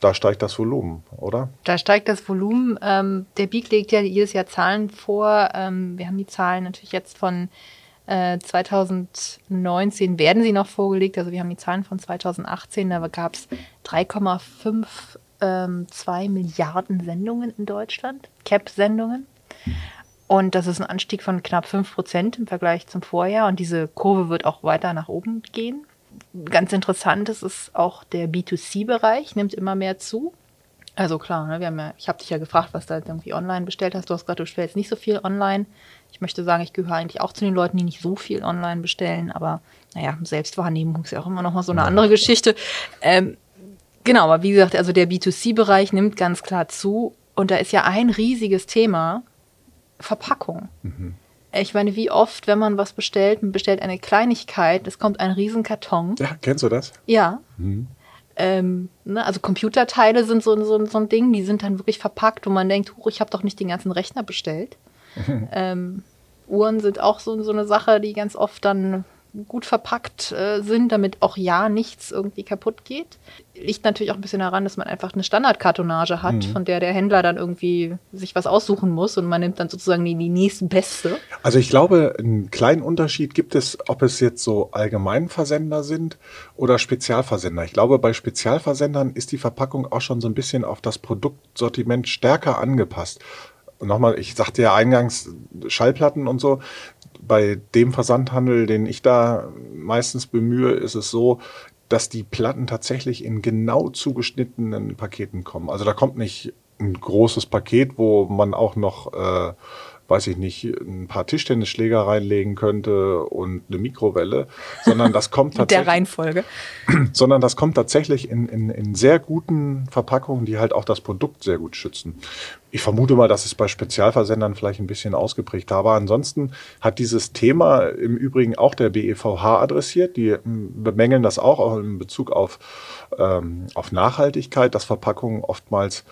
da 0.00 0.12
steigt 0.12 0.42
das 0.42 0.58
Volumen, 0.58 1.02
oder? 1.16 1.48
Da 1.64 1.78
steigt 1.78 2.08
das 2.08 2.28
Volumen. 2.28 2.78
Ähm, 2.82 3.26
der 3.38 3.46
Beak 3.46 3.70
legt 3.70 3.92
ja 3.92 4.00
jedes 4.00 4.32
Jahr 4.34 4.46
Zahlen 4.46 4.90
vor. 4.90 5.48
Ähm, 5.54 5.96
wir 5.98 6.06
haben 6.06 6.18
die 6.18 6.26
Zahlen 6.26 6.64
natürlich 6.64 6.92
jetzt 6.92 7.16
von 7.16 7.48
äh, 8.06 8.38
2019 8.38 10.18
werden 10.18 10.42
sie 10.42 10.52
noch 10.52 10.66
vorgelegt. 10.66 11.16
Also 11.18 11.32
wir 11.32 11.40
haben 11.40 11.50
die 11.50 11.56
Zahlen 11.56 11.82
von 11.82 11.98
2018. 11.98 12.90
Da 12.90 13.06
gab 13.08 13.34
es 13.34 13.48
3,52 13.86 14.86
ähm, 15.40 15.86
Milliarden 16.32 17.00
Sendungen 17.02 17.54
in 17.56 17.64
Deutschland, 17.66 18.28
Cap-Sendungen. 18.44 19.26
Und 20.28 20.54
das 20.54 20.66
ist 20.66 20.80
ein 20.80 20.86
Anstieg 20.86 21.22
von 21.22 21.42
knapp 21.42 21.66
5 21.66 21.94
Prozent 21.94 22.38
im 22.38 22.46
Vergleich 22.46 22.86
zum 22.86 23.00
Vorjahr. 23.00 23.48
Und 23.48 23.60
diese 23.60 23.88
Kurve 23.88 24.28
wird 24.28 24.44
auch 24.44 24.62
weiter 24.62 24.92
nach 24.92 25.08
oben 25.08 25.42
gehen 25.52 25.86
ganz 26.44 26.72
interessant 26.72 27.28
ist, 27.28 27.42
ist 27.42 27.74
auch 27.74 28.04
der 28.04 28.28
B2C-Bereich, 28.28 29.36
nimmt 29.36 29.54
immer 29.54 29.74
mehr 29.74 29.98
zu. 29.98 30.32
Also 30.94 31.18
klar, 31.18 31.46
ne, 31.46 31.60
wir 31.60 31.66
haben 31.66 31.78
ja, 31.78 31.92
ich 31.98 32.08
habe 32.08 32.18
dich 32.18 32.30
ja 32.30 32.38
gefragt, 32.38 32.70
was 32.72 32.86
du 32.86 32.94
halt 32.94 33.06
irgendwie 33.06 33.34
online 33.34 33.66
bestellt 33.66 33.94
hast. 33.94 34.08
Du 34.08 34.14
hast 34.14 34.22
gesagt, 34.22 34.40
du 34.40 34.44
bestellst 34.44 34.76
nicht 34.76 34.88
so 34.88 34.96
viel 34.96 35.20
online. 35.22 35.66
Ich 36.10 36.22
möchte 36.22 36.42
sagen, 36.42 36.62
ich 36.62 36.72
gehöre 36.72 36.94
eigentlich 36.94 37.20
auch 37.20 37.34
zu 37.34 37.44
den 37.44 37.54
Leuten, 37.54 37.76
die 37.76 37.84
nicht 37.84 38.00
so 38.00 38.16
viel 38.16 38.42
online 38.42 38.80
bestellen, 38.80 39.30
aber 39.30 39.60
naja, 39.94 40.16
Selbstwahrnehmung 40.22 41.04
ist 41.04 41.10
ja 41.10 41.20
auch 41.20 41.26
immer 41.26 41.42
noch 41.42 41.52
mal 41.52 41.62
so 41.62 41.72
eine 41.72 41.82
andere 41.82 42.08
Geschichte. 42.08 42.54
Ähm, 43.02 43.36
genau, 44.04 44.24
aber 44.24 44.42
wie 44.42 44.52
gesagt, 44.52 44.74
also 44.74 44.92
der 44.92 45.08
B2C-Bereich 45.08 45.92
nimmt 45.92 46.16
ganz 46.16 46.42
klar 46.42 46.68
zu 46.68 47.14
und 47.34 47.50
da 47.50 47.56
ist 47.56 47.72
ja 47.72 47.84
ein 47.84 48.08
riesiges 48.08 48.64
Thema 48.64 49.22
Verpackung. 50.00 50.68
Ich 51.60 51.74
meine, 51.74 51.96
wie 51.96 52.10
oft, 52.10 52.46
wenn 52.46 52.58
man 52.58 52.76
was 52.76 52.92
bestellt, 52.92 53.42
man 53.42 53.52
bestellt 53.52 53.82
eine 53.82 53.98
Kleinigkeit, 53.98 54.86
es 54.86 54.98
kommt 54.98 55.20
ein 55.20 55.30
Riesenkarton. 55.30 56.16
Ja, 56.18 56.36
kennst 56.40 56.62
du 56.62 56.68
das? 56.68 56.92
Ja. 57.06 57.40
Ähm, 58.36 58.88
ne, 59.04 59.24
also 59.24 59.40
Computerteile 59.40 60.24
sind 60.24 60.42
so, 60.42 60.62
so, 60.62 60.84
so 60.84 60.98
ein 60.98 61.08
Ding, 61.08 61.32
die 61.32 61.42
sind 61.42 61.62
dann 61.62 61.78
wirklich 61.78 61.98
verpackt, 61.98 62.46
wo 62.46 62.50
man 62.50 62.68
denkt, 62.68 62.96
huch, 62.96 63.06
ich 63.06 63.20
habe 63.20 63.30
doch 63.30 63.42
nicht 63.42 63.58
den 63.58 63.68
ganzen 63.68 63.92
Rechner 63.92 64.22
bestellt. 64.22 64.76
ähm, 65.52 66.02
Uhren 66.46 66.80
sind 66.80 67.00
auch 67.00 67.20
so, 67.20 67.42
so 67.42 67.52
eine 67.52 67.64
Sache, 67.64 68.00
die 68.00 68.12
ganz 68.12 68.36
oft 68.36 68.64
dann 68.64 69.04
gut 69.48 69.66
verpackt 69.66 70.32
äh, 70.32 70.62
sind, 70.62 70.92
damit 70.92 71.18
auch 71.20 71.36
ja 71.36 71.68
nichts 71.68 72.10
irgendwie 72.10 72.42
kaputt 72.42 72.84
geht. 72.84 73.18
Liegt 73.54 73.84
natürlich 73.84 74.10
auch 74.10 74.16
ein 74.16 74.20
bisschen 74.20 74.40
daran, 74.40 74.64
dass 74.64 74.76
man 74.76 74.86
einfach 74.86 75.14
eine 75.14 75.22
Standardkartonage 75.22 76.22
hat, 76.22 76.44
von 76.44 76.64
der 76.64 76.80
der 76.80 76.92
Händler 76.92 77.22
dann 77.22 77.36
irgendwie 77.36 77.96
sich 78.12 78.34
was 78.34 78.46
aussuchen 78.46 78.90
muss 78.90 79.16
und 79.16 79.26
man 79.26 79.40
nimmt 79.40 79.58
dann 79.60 79.68
sozusagen 79.68 80.04
die, 80.04 80.14
die 80.14 80.28
nächste 80.28 80.66
beste. 80.66 81.16
Also 81.42 81.58
ich 81.58 81.68
glaube, 81.68 82.14
einen 82.18 82.50
kleinen 82.50 82.82
Unterschied 82.82 83.34
gibt 83.34 83.54
es, 83.54 83.78
ob 83.88 84.02
es 84.02 84.20
jetzt 84.20 84.42
so 84.42 84.70
Allgemeinversender 84.72 85.82
sind 85.82 86.18
oder 86.54 86.78
Spezialversender. 86.78 87.64
Ich 87.64 87.72
glaube, 87.72 87.98
bei 87.98 88.12
Spezialversendern 88.12 89.10
ist 89.10 89.32
die 89.32 89.38
Verpackung 89.38 89.90
auch 89.90 90.00
schon 90.00 90.20
so 90.20 90.28
ein 90.28 90.34
bisschen 90.34 90.64
auf 90.64 90.80
das 90.80 90.98
Produktsortiment 90.98 92.08
stärker 92.08 92.58
angepasst. 92.58 93.20
Und 93.78 93.88
nochmal, 93.88 94.18
ich 94.18 94.34
sagte 94.34 94.62
ja 94.62 94.74
eingangs 94.74 95.30
Schallplatten 95.68 96.28
und 96.28 96.40
so. 96.40 96.60
Bei 97.26 97.58
dem 97.74 97.92
Versandhandel, 97.92 98.66
den 98.66 98.86
ich 98.86 99.02
da 99.02 99.48
meistens 99.74 100.26
bemühe, 100.26 100.72
ist 100.72 100.94
es 100.94 101.10
so, 101.10 101.40
dass 101.88 102.08
die 102.08 102.22
Platten 102.22 102.66
tatsächlich 102.66 103.24
in 103.24 103.42
genau 103.42 103.88
zugeschnittenen 103.90 104.96
Paketen 104.96 105.44
kommen. 105.44 105.70
Also 105.70 105.84
da 105.84 105.92
kommt 105.92 106.16
nicht 106.16 106.52
ein 106.78 106.94
großes 106.94 107.46
Paket, 107.46 107.96
wo 107.96 108.26
man 108.26 108.54
auch 108.54 108.76
noch, 108.76 109.12
äh, 109.12 109.52
weiß 110.08 110.28
ich 110.28 110.36
nicht, 110.36 110.64
ein 110.64 111.06
paar 111.08 111.26
Tischtennisschläger 111.26 112.00
reinlegen 112.00 112.54
könnte 112.54 113.22
und 113.24 113.62
eine 113.68 113.78
Mikrowelle, 113.78 114.46
sondern 114.84 115.12
das 115.12 115.30
kommt 115.30 115.58
Mit 115.58 115.70
der 115.70 115.78
tatsächlich 115.78 115.88
Reihenfolge. 115.94 116.44
sondern 117.12 117.40
das 117.40 117.56
kommt 117.56 117.74
tatsächlich 117.74 118.30
in, 118.30 118.48
in, 118.48 118.70
in 118.70 118.94
sehr 118.94 119.18
guten 119.18 119.86
Verpackungen, 119.90 120.44
die 120.44 120.58
halt 120.58 120.72
auch 120.72 120.84
das 120.84 121.00
Produkt 121.00 121.44
sehr 121.44 121.58
gut 121.58 121.76
schützen. 121.76 122.20
Ich 122.70 122.82
vermute 122.82 123.14
mal, 123.14 123.28
dass 123.28 123.46
es 123.46 123.54
bei 123.54 123.68
Spezialversendern 123.68 124.54
vielleicht 124.54 124.80
ein 124.80 124.86
bisschen 124.86 125.14
ausgeprägter 125.14 125.84
war. 125.84 125.96
Ansonsten 125.96 126.52
hat 126.80 126.98
dieses 126.98 127.32
Thema 127.32 127.86
im 127.86 128.16
Übrigen 128.16 128.58
auch 128.58 128.74
der 128.74 128.90
BEVH 128.90 129.62
adressiert. 129.62 130.16
Die 130.16 130.28
ähm, 130.28 130.82
bemängeln 130.82 131.22
das 131.22 131.38
auch, 131.38 131.58
auch 131.58 131.78
in 131.78 131.98
Bezug 131.98 132.30
auf, 132.30 132.58
ähm, 133.18 133.66
auf 133.74 133.92
Nachhaltigkeit, 133.92 134.74
dass 134.74 134.84
Verpackungen 134.84 135.42
oftmals 135.42 136.04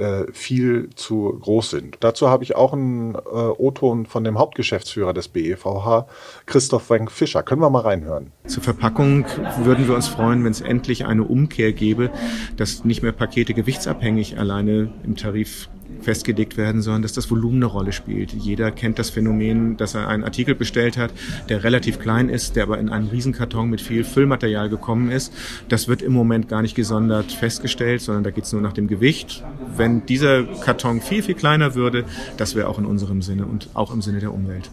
äh, 0.00 0.32
viel 0.32 0.90
zu 0.94 1.38
groß 1.40 1.70
sind. 1.70 1.98
Dazu 2.00 2.28
habe 2.28 2.42
ich 2.42 2.56
auch 2.56 2.72
einen 2.72 3.14
äh, 3.14 3.18
O-Ton 3.18 4.06
von 4.06 4.24
dem 4.24 4.38
Hauptgeschäftsführer 4.38 5.12
des 5.12 5.28
BEVH, 5.28 6.06
Christoph 6.46 6.90
Wenk 6.90 7.10
Fischer. 7.10 7.42
Können 7.42 7.60
wir 7.60 7.70
mal 7.70 7.80
reinhören? 7.80 8.32
Zur 8.46 8.62
Verpackung 8.62 9.26
würden 9.62 9.86
wir 9.86 9.94
uns 9.94 10.08
freuen, 10.08 10.44
wenn 10.44 10.52
es 10.52 10.60
endlich 10.60 11.04
eine 11.04 11.24
Umkehr 11.24 11.72
gäbe, 11.72 12.10
dass 12.56 12.84
nicht 12.84 13.02
mehr 13.02 13.12
Pakete 13.12 13.54
gewichtsabhängig 13.54 14.38
alleine 14.38 14.92
im 15.04 15.16
Tarif 15.16 15.68
festgelegt 16.00 16.56
werden, 16.56 16.82
sondern 16.82 17.02
dass 17.02 17.12
das 17.12 17.30
Volumen 17.30 17.56
eine 17.56 17.66
Rolle 17.66 17.92
spielt. 17.92 18.32
Jeder 18.32 18.70
kennt 18.70 18.98
das 18.98 19.10
Phänomen, 19.10 19.76
dass 19.76 19.94
er 19.94 20.08
einen 20.08 20.24
Artikel 20.24 20.54
bestellt 20.54 20.96
hat, 20.96 21.12
der 21.48 21.64
relativ 21.64 21.98
klein 21.98 22.28
ist, 22.28 22.56
der 22.56 22.64
aber 22.64 22.78
in 22.78 22.88
einen 22.88 23.08
Riesenkarton 23.08 23.68
mit 23.68 23.80
viel 23.80 24.04
Füllmaterial 24.04 24.68
gekommen 24.68 25.10
ist. 25.10 25.32
Das 25.68 25.88
wird 25.88 26.02
im 26.02 26.12
Moment 26.12 26.48
gar 26.48 26.62
nicht 26.62 26.74
gesondert 26.74 27.32
festgestellt, 27.32 28.00
sondern 28.00 28.24
da 28.24 28.30
geht 28.30 28.44
es 28.44 28.52
nur 28.52 28.62
nach 28.62 28.72
dem 28.72 28.88
Gewicht. 28.88 29.44
Wenn 29.76 30.06
dieser 30.06 30.44
Karton 30.44 31.00
viel, 31.00 31.22
viel 31.22 31.34
kleiner 31.34 31.74
würde, 31.74 32.04
das 32.36 32.54
wäre 32.54 32.68
auch 32.68 32.78
in 32.78 32.86
unserem 32.86 33.22
Sinne 33.22 33.46
und 33.46 33.68
auch 33.74 33.92
im 33.92 34.02
Sinne 34.02 34.20
der 34.20 34.32
Umwelt. 34.32 34.70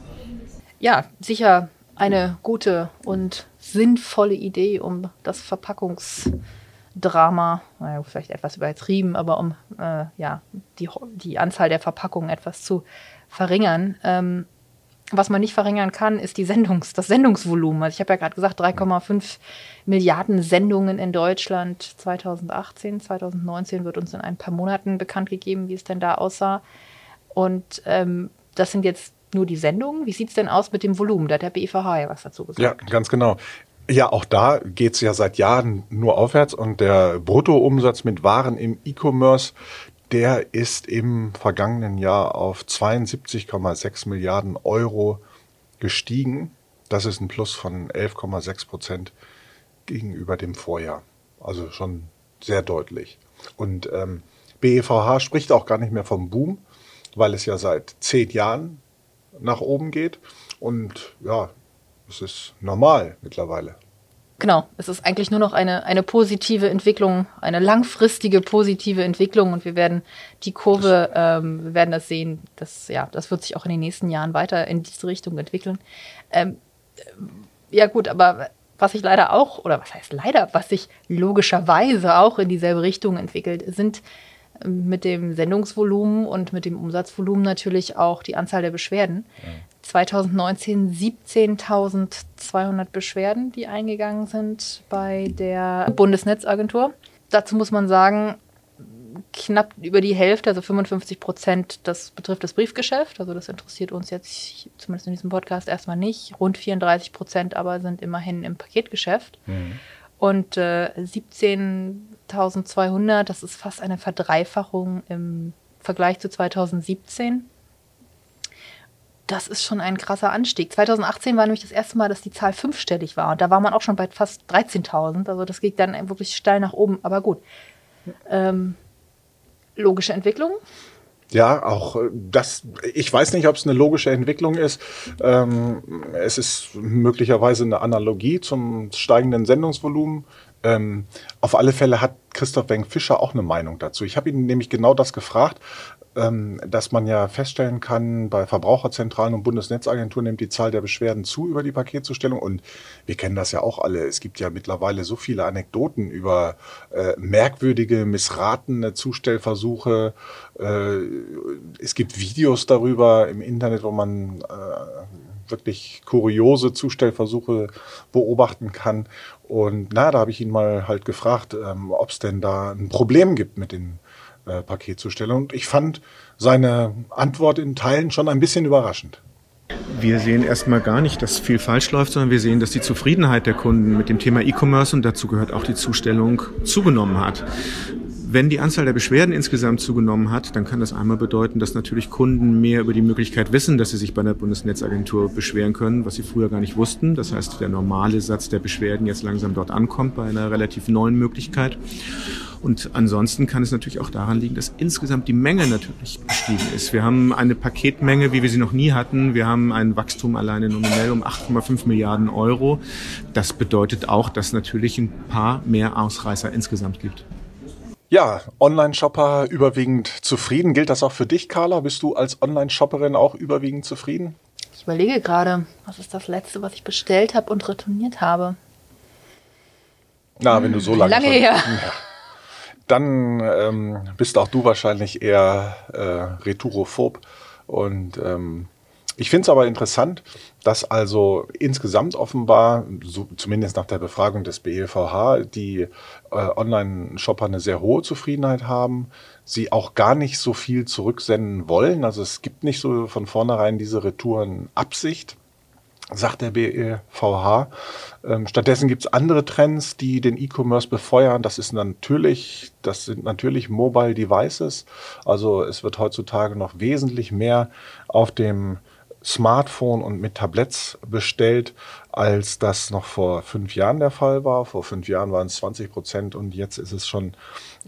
Ja, 0.79 1.05
sicher 1.19 1.69
eine 1.95 2.38
gute 2.43 2.89
und 3.03 3.47
sinnvolle 3.57 4.36
Idee, 4.36 4.79
um 4.79 5.09
das 5.24 5.41
Verpackungsdrama, 6.98 7.62
naja, 7.80 8.04
vielleicht 8.04 8.32
etwas 8.32 8.58
übertrieben, 8.58 9.16
aber 9.16 9.39
um 9.39 9.56
äh, 9.77 10.06
ja, 10.18 10.42
die, 10.80 10.89
die 11.13 11.39
Anzahl 11.39 11.70
der 11.70 11.80
Verpackungen 11.80 12.30
etwas 12.30 12.63
zu 12.63 12.84
verringern. 13.27 13.96
Ähm, 14.04 14.46
was 15.12 15.30
man 15.30 15.39
nicht 15.39 15.54
verringern 15.54 15.94
kann, 15.94 16.20
ist 16.20 16.38
die 16.38 16.46
Sendungs-, 16.46 16.94
das 16.94 17.08
Sendungsvolumen. 17.08 17.82
Also 17.82 17.96
ich 17.96 18.00
habe 18.01 18.12
ja 18.12 18.18
gerade 18.18 18.36
gesagt, 18.36 18.60
3,5 18.60 19.38
Milliarden 19.86 20.42
Sendungen 20.42 21.00
in 21.00 21.13
Deutschland 21.13 21.82
2018. 21.82 23.00
2019 23.00 23.86
wird 23.86 23.98
uns 23.98 24.13
in 24.13 24.20
ein 24.20 24.36
paar 24.36 24.54
Monaten 24.54 24.98
bekannt 24.98 25.30
gegeben, 25.30 25.70
wie 25.70 25.75
es 25.75 25.86
denn 25.86 26.01
da 26.01 26.16
aussah. 26.16 26.62
Und 27.30 27.82
ähm, 27.86 28.32
das 28.56 28.74
sind 28.74 28.84
jetzt 28.84 29.13
nur 29.34 29.46
die 29.46 29.56
Sendungen. 29.56 30.06
Wie 30.06 30.12
sieht 30.12 30.30
es 30.30 30.34
denn 30.34 30.50
aus 30.50 30.74
mit 30.74 30.84
dem 30.84 30.98
Volumen? 31.00 31.30
Da 31.30 31.36
hat 31.36 31.42
der 31.42 31.51
BIVH 31.51 32.00
ja 32.00 32.10
was 32.10 32.24
dazu 32.24 32.44
gesagt. 32.44 32.60
Ja, 32.60 32.74
ganz 32.89 33.08
genau. 33.08 33.38
Ja, 33.89 34.12
auch 34.12 34.25
da 34.25 34.60
geht's 34.60 35.00
ja 35.00 35.13
seit 35.13 35.38
Jahren 35.38 35.84
nur 35.89 36.17
aufwärts 36.17 36.53
und 36.53 36.82
der 36.82 37.20
Bruttoumsatz 37.20 38.03
mit 38.03 38.22
Waren 38.22 38.58
im 38.58 38.79
E-Commerce, 38.84 39.53
der 40.12 40.53
ist 40.53 40.88
im 40.88 41.34
vergangenen 41.34 41.98
Jahr 41.98 42.36
auf 42.36 42.63
72,6 42.63 44.10
Milliarden 44.10 44.58
Euro 44.63 45.20
gestiegen. 45.79 46.51
Das 46.89 47.06
ist 47.06 47.22
ein 47.22 47.27
Plus 47.27 47.53
von 47.53 47.89
11,6 47.89 48.67
Prozent 48.67 49.13
gegenüber 49.86 50.38
dem 50.38 50.56
Vorjahr. 50.56 51.03
Also 51.39 51.72
schon 51.72 52.03
sehr 52.41 52.62
deutlich. 52.62 53.17
Und 53.56 53.89
ähm, 53.94 54.24
BEVH 54.60 55.20
spricht 55.20 55.51
auch 55.51 55.65
gar 55.65 55.77
nicht 55.77 55.91
mehr 55.91 56.03
vom 56.03 56.29
Boom, 56.29 56.58
weil 57.15 57.34
es 57.34 57.46
ja 57.46 57.58
seit 57.58 57.96
zehn 58.00 58.29
Jahren 58.29 58.82
nach 59.39 59.62
oben 59.62 59.91
geht. 59.91 60.20
Und 60.60 61.15
ja, 61.20 61.51
es 62.09 62.21
ist 62.21 62.53
normal 62.61 63.17
mittlerweile. 63.21 63.75
Genau, 64.39 64.67
es 64.77 64.87
ist 64.87 65.03
eigentlich 65.03 65.31
nur 65.31 65.39
noch 65.39 65.53
eine, 65.53 65.83
eine 65.85 66.03
positive 66.03 66.69
Entwicklung, 66.69 67.25
eine 67.41 67.57
langfristige 67.57 68.39
positive 68.41 69.03
Entwicklung 69.03 69.51
und 69.51 69.65
wir 69.65 69.75
werden 69.75 70.03
die 70.43 70.51
Kurve, 70.51 71.09
ähm, 71.15 71.63
wir 71.63 71.73
werden 71.73 71.91
das 71.91 72.07
sehen, 72.07 72.43
das, 72.55 72.87
ja, 72.87 73.09
das 73.11 73.31
wird 73.31 73.41
sich 73.41 73.55
auch 73.55 73.65
in 73.65 73.71
den 73.71 73.79
nächsten 73.79 74.11
Jahren 74.11 74.35
weiter 74.35 74.67
in 74.67 74.83
diese 74.83 75.07
Richtung 75.07 75.39
entwickeln. 75.39 75.79
Ähm, 76.31 76.57
ja 77.71 77.87
gut, 77.87 78.07
aber 78.07 78.51
was 78.77 78.91
sich 78.91 79.01
leider 79.01 79.33
auch, 79.33 79.65
oder 79.65 79.81
was 79.81 79.95
heißt 79.95 80.13
leider, 80.13 80.49
was 80.51 80.69
sich 80.69 80.87
logischerweise 81.07 82.17
auch 82.17 82.37
in 82.37 82.47
dieselbe 82.47 82.83
Richtung 82.83 83.17
entwickelt, 83.17 83.63
sind 83.75 84.03
ähm, 84.63 84.87
mit 84.87 85.03
dem 85.03 85.33
Sendungsvolumen 85.33 86.27
und 86.27 86.53
mit 86.53 86.65
dem 86.65 86.77
Umsatzvolumen 86.77 87.41
natürlich 87.41 87.97
auch 87.97 88.21
die 88.21 88.35
Anzahl 88.35 88.61
der 88.61 88.71
Beschwerden. 88.71 89.25
2019 89.88 90.91
17.200 90.91 92.88
Beschwerden, 92.91 93.51
die 93.53 93.67
eingegangen 93.67 94.27
sind 94.27 94.84
bei 94.89 95.34
der 95.38 95.89
Bundesnetzagentur. 95.91 96.94
Dazu 97.29 97.56
muss 97.56 97.72
man 97.72 97.88
sagen, 97.88 98.36
knapp 99.32 99.74
über 99.82 100.01
die 100.01 100.13
Hälfte, 100.13 100.50
also 100.50 100.62
55 100.62 101.22
Prozent, 101.22 101.79
das 101.84 102.12
betrifft 102.12 102.44
das 102.44 102.51
Briefgeschäft. 102.53 103.22
Also 103.22 103.34
das 103.34 103.48
interessiert 103.48 103.94
uns 103.94 104.10
jetzt 104.10 104.70
zumindest 104.77 105.08
in 105.08 105.13
diesem 105.13 105.29
Podcast 105.29 105.70
erstmal 105.70 105.98
nicht. 105.98 106.38
Rund 106.39 106.58
34 106.58 107.13
Prozent 107.13 107.56
aber 107.56 107.79
sind 107.79 108.01
immerhin 108.01 108.44
im 108.44 108.58
Paketgeschäft. 108.58 109.39
Und 110.20 110.58
äh, 110.58 110.91
17.200, 110.98 113.24
das 113.24 113.44
ist 113.44 113.56
fast 113.56 113.82
eine 113.82 113.98
Verdreifachung 113.98 115.03
im 115.08 115.53
Vergleich 115.79 116.20
zu 116.20 116.29
2017 116.29 117.46
das 119.27 119.48
ist 119.48 119.63
schon 119.63 119.81
ein 119.81 119.98
krasser 119.98 120.31
Anstieg. 120.31 120.72
2018 120.74 121.36
war 121.36 121.46
nämlich 121.46 121.62
das 121.62 121.72
erste 121.72 121.98
Mal, 121.98 122.10
dass 122.10 122.22
die 122.22 122.31
Zahl 122.31 122.53
fünfstellig 122.53 123.17
war. 123.17 123.31
Und 123.31 123.41
da 123.41 123.50
war 123.50 123.60
man 123.60 123.74
auch 123.74 123.81
schon 123.81 123.98
bei 123.98 124.07
fast 124.07 124.41
13.000. 124.50 125.27
Also 125.29 125.46
das 125.46 125.60
ging 125.62 125.75
dann 125.75 126.10
wirklich 126.10 126.36
steil 126.36 126.60
nach 126.60 126.74
oben. 126.74 127.00
Aber 127.03 127.22
gut. 127.22 127.39
Ähm, 128.29 128.75
logische 129.75 130.13
Entwicklung. 130.13 130.51
Ja, 131.29 131.63
auch 131.63 131.98
äh, 131.98 132.10
das, 132.13 132.63
ich 132.93 133.12
weiß 133.12 133.34
nicht, 133.34 133.48
ob 133.48 133.57
es 133.57 133.65
eine 133.65 133.77
logische 133.77 134.12
Entwicklung 134.12 134.55
ist. 134.55 134.81
Ähm, 135.22 136.03
es 136.13 136.38
ist 136.38 136.69
möglicherweise 136.75 137.65
eine 137.65 137.81
Analogie 137.81 138.39
zum 138.39 138.91
steigenden 138.93 139.46
Sendungsvolumen. 139.46 140.24
Ähm, 140.63 141.05
auf 141.41 141.55
alle 141.55 141.74
Fälle 141.74 142.01
hat 142.01 142.15
Christoph 142.34 142.69
Wenk-Fischer 142.69 143.22
auch 143.22 143.34
eine 143.34 143.43
Meinung 143.43 143.77
dazu. 143.77 144.05
Ich 144.05 144.17
habe 144.17 144.29
ihn 144.29 144.46
nämlich 144.46 144.69
genau 144.69 144.93
das 144.93 145.13
gefragt, 145.13 145.60
dass 146.17 146.91
man 146.91 147.05
ja 147.05 147.27
feststellen 147.27 147.79
kann, 147.79 148.29
bei 148.29 148.47
Verbraucherzentralen 148.47 149.36
und 149.36 149.43
Bundesnetzagentur 149.43 150.24
nimmt 150.24 150.39
die 150.39 150.50
Zahl 150.50 150.71
der 150.71 150.81
Beschwerden 150.81 151.24
zu 151.24 151.47
über 151.47 151.62
die 151.62 151.71
Paketzustellung. 151.71 152.39
Und 152.39 152.62
wir 153.05 153.15
kennen 153.15 153.36
das 153.36 153.51
ja 153.51 153.62
auch 153.62 153.79
alle. 153.79 154.05
Es 154.05 154.19
gibt 154.19 154.39
ja 154.39 154.50
mittlerweile 154.50 155.03
so 155.03 155.15
viele 155.15 155.45
Anekdoten 155.45 156.09
über 156.09 156.55
äh, 156.91 157.13
merkwürdige, 157.17 158.05
missratene 158.05 158.93
Zustellversuche. 158.93 160.13
Äh, 160.59 160.97
es 161.79 161.93
gibt 161.93 162.19
Videos 162.19 162.65
darüber 162.65 163.27
im 163.27 163.41
Internet, 163.41 163.83
wo 163.83 163.91
man 163.91 164.41
äh, 164.41 165.51
wirklich 165.51 166.01
kuriose 166.05 166.74
Zustellversuche 166.74 167.67
beobachten 168.12 168.71
kann. 168.71 169.07
Und 169.47 169.93
na, 169.93 170.12
da 170.12 170.19
habe 170.19 170.31
ich 170.31 170.41
ihn 170.41 170.50
mal 170.50 170.88
halt 170.88 171.05
gefragt, 171.05 171.53
ähm, 171.53 171.91
ob 171.91 172.09
es 172.09 172.19
denn 172.19 172.41
da 172.41 172.71
ein 172.71 172.89
Problem 172.89 173.36
gibt 173.36 173.57
mit 173.57 173.71
den 173.71 174.00
äh, 174.48 174.63
Paketzusteller. 174.63 175.36
Und 175.36 175.54
ich 175.54 175.68
fand 175.68 176.01
seine 176.38 176.94
Antwort 177.10 177.60
in 177.60 177.75
Teilen 177.75 178.12
schon 178.12 178.30
ein 178.30 178.39
bisschen 178.39 178.66
überraschend. 178.66 179.22
Wir 180.00 180.20
sehen 180.20 180.44
erstmal 180.44 180.80
gar 180.80 181.01
nicht, 181.01 181.22
dass 181.22 181.39
viel 181.39 181.60
falsch 181.60 181.92
läuft, 181.92 182.13
sondern 182.13 182.30
wir 182.30 182.39
sehen, 182.39 182.60
dass 182.60 182.72
die 182.72 182.82
Zufriedenheit 182.82 183.46
der 183.48 183.54
Kunden 183.54 183.98
mit 183.98 184.10
dem 184.10 184.20
Thema 184.20 184.42
E-Commerce 184.42 184.96
und 184.96 185.04
dazu 185.04 185.27
gehört 185.27 185.51
auch 185.51 185.63
die 185.63 185.74
Zustellung 185.74 186.42
zugenommen 186.63 187.20
hat. 187.20 187.44
Wenn 188.30 188.50
die 188.50 188.60
Anzahl 188.60 188.84
der 188.84 188.94
Beschwerden 188.94 189.34
insgesamt 189.34 189.80
zugenommen 189.80 190.32
hat, 190.32 190.56
dann 190.56 190.66
kann 190.66 190.82
das 190.82 190.92
einmal 190.92 191.16
bedeuten, 191.16 191.60
dass 191.60 191.74
natürlich 191.74 192.10
Kunden 192.10 192.60
mehr 192.60 192.82
über 192.82 192.92
die 192.92 193.01
Möglichkeit 193.01 193.54
wissen, 193.54 193.77
dass 193.77 193.92
sie 193.92 193.98
sich 193.98 194.13
bei 194.13 194.22
der 194.22 194.34
Bundesnetzagentur 194.34 195.30
beschweren 195.34 195.72
können, 195.72 196.04
was 196.06 196.16
sie 196.16 196.24
früher 196.24 196.50
gar 196.50 196.60
nicht 196.60 196.75
wussten. 196.75 197.16
Das 197.16 197.34
heißt, 197.34 197.62
der 197.62 197.70
normale 197.70 198.20
Satz 198.20 198.50
der 198.50 198.60
Beschwerden 198.60 199.08
jetzt 199.08 199.24
langsam 199.24 199.54
dort 199.54 199.72
ankommt 199.72 200.16
bei 200.16 200.27
einer 200.27 200.51
relativ 200.51 200.89
neuen 200.89 201.16
Möglichkeit. 201.16 201.77
Und 202.61 202.89
ansonsten 202.93 203.47
kann 203.47 203.63
es 203.63 203.71
natürlich 203.71 203.99
auch 203.99 204.09
daran 204.09 204.39
liegen, 204.39 204.55
dass 204.55 204.73
insgesamt 204.77 205.27
die 205.27 205.33
Menge 205.33 205.67
natürlich 205.67 206.19
gestiegen 206.27 206.73
ist. 206.75 206.93
Wir 206.93 207.03
haben 207.03 207.33
eine 207.33 207.55
Paketmenge, 207.55 208.31
wie 208.31 208.41
wir 208.41 208.49
sie 208.49 208.57
noch 208.57 208.71
nie 208.71 208.91
hatten. 208.91 209.33
Wir 209.33 209.45
haben 209.45 209.71
ein 209.71 209.95
Wachstum 209.95 210.35
alleine 210.35 210.69
nominell 210.69 211.11
um 211.11 211.23
8,5 211.23 211.87
Milliarden 211.87 212.29
Euro. 212.29 212.79
Das 213.33 213.53
bedeutet 213.53 214.09
auch, 214.09 214.29
dass 214.29 214.53
natürlich 214.53 214.97
ein 214.97 215.11
paar 215.29 215.61
mehr 215.65 215.97
Ausreißer 215.97 216.51
insgesamt 216.51 216.99
gibt. 216.99 217.23
Ja, 218.09 218.41
Online-Shopper 218.59 219.47
überwiegend 219.49 220.07
zufrieden. 220.07 220.73
Gilt 220.73 220.89
das 220.89 221.03
auch 221.03 221.11
für 221.11 221.25
dich, 221.25 221.49
Carla? 221.49 221.81
Bist 221.81 222.01
du 222.03 222.15
als 222.15 222.41
Online-Shopperin 222.41 223.15
auch 223.15 223.35
überwiegend 223.35 223.83
zufrieden? 223.83 224.35
Ich 224.73 224.83
überlege 224.83 225.19
gerade, 225.19 225.65
was 225.85 225.99
ist 225.99 226.13
das 226.13 226.29
letzte, 226.29 226.61
was 226.61 226.73
ich 226.73 226.83
bestellt 226.83 227.33
habe 227.33 227.51
und 227.51 227.67
retourniert 227.67 228.21
habe? 228.21 228.55
Na, 230.39 230.61
wenn 230.63 230.71
du 230.71 230.79
so 230.79 230.95
lange. 230.95 231.11
Lange 231.11 231.27
her. 231.27 231.55
Ja. 231.55 231.91
Dann 232.88 233.41
ähm, 233.41 234.00
bist 234.17 234.38
auch 234.38 234.48
du 234.48 234.63
wahrscheinlich 234.63 235.22
eher 235.22 235.75
äh, 235.94 236.44
retourophob. 236.46 237.20
Und 237.67 238.17
ähm, 238.17 238.67
ich 239.20 239.32
finde 239.32 239.41
es 239.41 239.50
aber 239.50 239.65
interessant, 239.65 240.22
dass 240.63 240.84
also 240.84 241.48
insgesamt 241.60 242.15
offenbar, 242.15 242.86
so, 243.03 243.27
zumindest 243.36 243.75
nach 243.75 243.86
der 243.86 243.98
Befragung 243.98 244.44
des 244.44 244.60
BEVH, 244.60 245.44
die 245.44 245.82
äh, 245.82 245.88
Online-Shopper 246.32 247.46
eine 247.46 247.60
sehr 247.60 247.82
hohe 247.82 248.03
Zufriedenheit 248.03 248.67
haben, 248.67 249.08
sie 249.44 249.72
auch 249.72 249.96
gar 249.96 250.13
nicht 250.13 250.38
so 250.38 250.53
viel 250.53 250.86
zurücksenden 250.86 251.67
wollen. 251.67 252.06
Also 252.06 252.22
es 252.22 252.44
gibt 252.44 252.63
nicht 252.63 252.79
so 252.79 253.08
von 253.08 253.25
vornherein 253.25 253.79
diese 253.79 254.03
Retourenabsicht 254.03 255.36
sagt 256.13 256.41
der 256.41 256.51
BEVH. 256.51 257.67
Ähm, 258.23 258.47
stattdessen 258.47 258.87
gibt 258.87 259.05
es 259.05 259.13
andere 259.13 259.43
Trends, 259.43 259.97
die 259.97 260.21
den 260.21 260.37
E-Commerce 260.37 260.87
befeuern. 260.87 261.41
Das 261.41 261.59
ist 261.59 261.73
natürlich, 261.73 262.71
das 262.81 263.05
sind 263.05 263.23
natürlich 263.23 263.69
Mobile 263.69 264.13
Devices. 264.13 264.85
Also 265.25 265.63
es 265.63 265.83
wird 265.83 265.99
heutzutage 265.99 266.55
noch 266.55 266.79
wesentlich 266.79 267.31
mehr 267.31 267.69
auf 268.07 268.31
dem 268.31 268.77
Smartphone 269.23 270.01
und 270.01 270.21
mit 270.21 270.35
Tabletts 270.35 270.97
bestellt, 271.05 271.73
als 272.11 272.59
das 272.59 272.91
noch 272.91 273.03
vor 273.03 273.41
fünf 273.41 273.75
Jahren 273.75 273.99
der 273.99 274.11
Fall 274.11 274.45
war. 274.45 274.63
Vor 274.63 274.83
fünf 274.83 275.09
Jahren 275.09 275.31
waren 275.33 275.47
es 275.47 275.57
20 275.57 275.91
Prozent 275.91 276.35
und 276.35 276.55
jetzt 276.55 276.77
ist 276.77 276.93
es 276.93 277.05
schon 277.07 277.33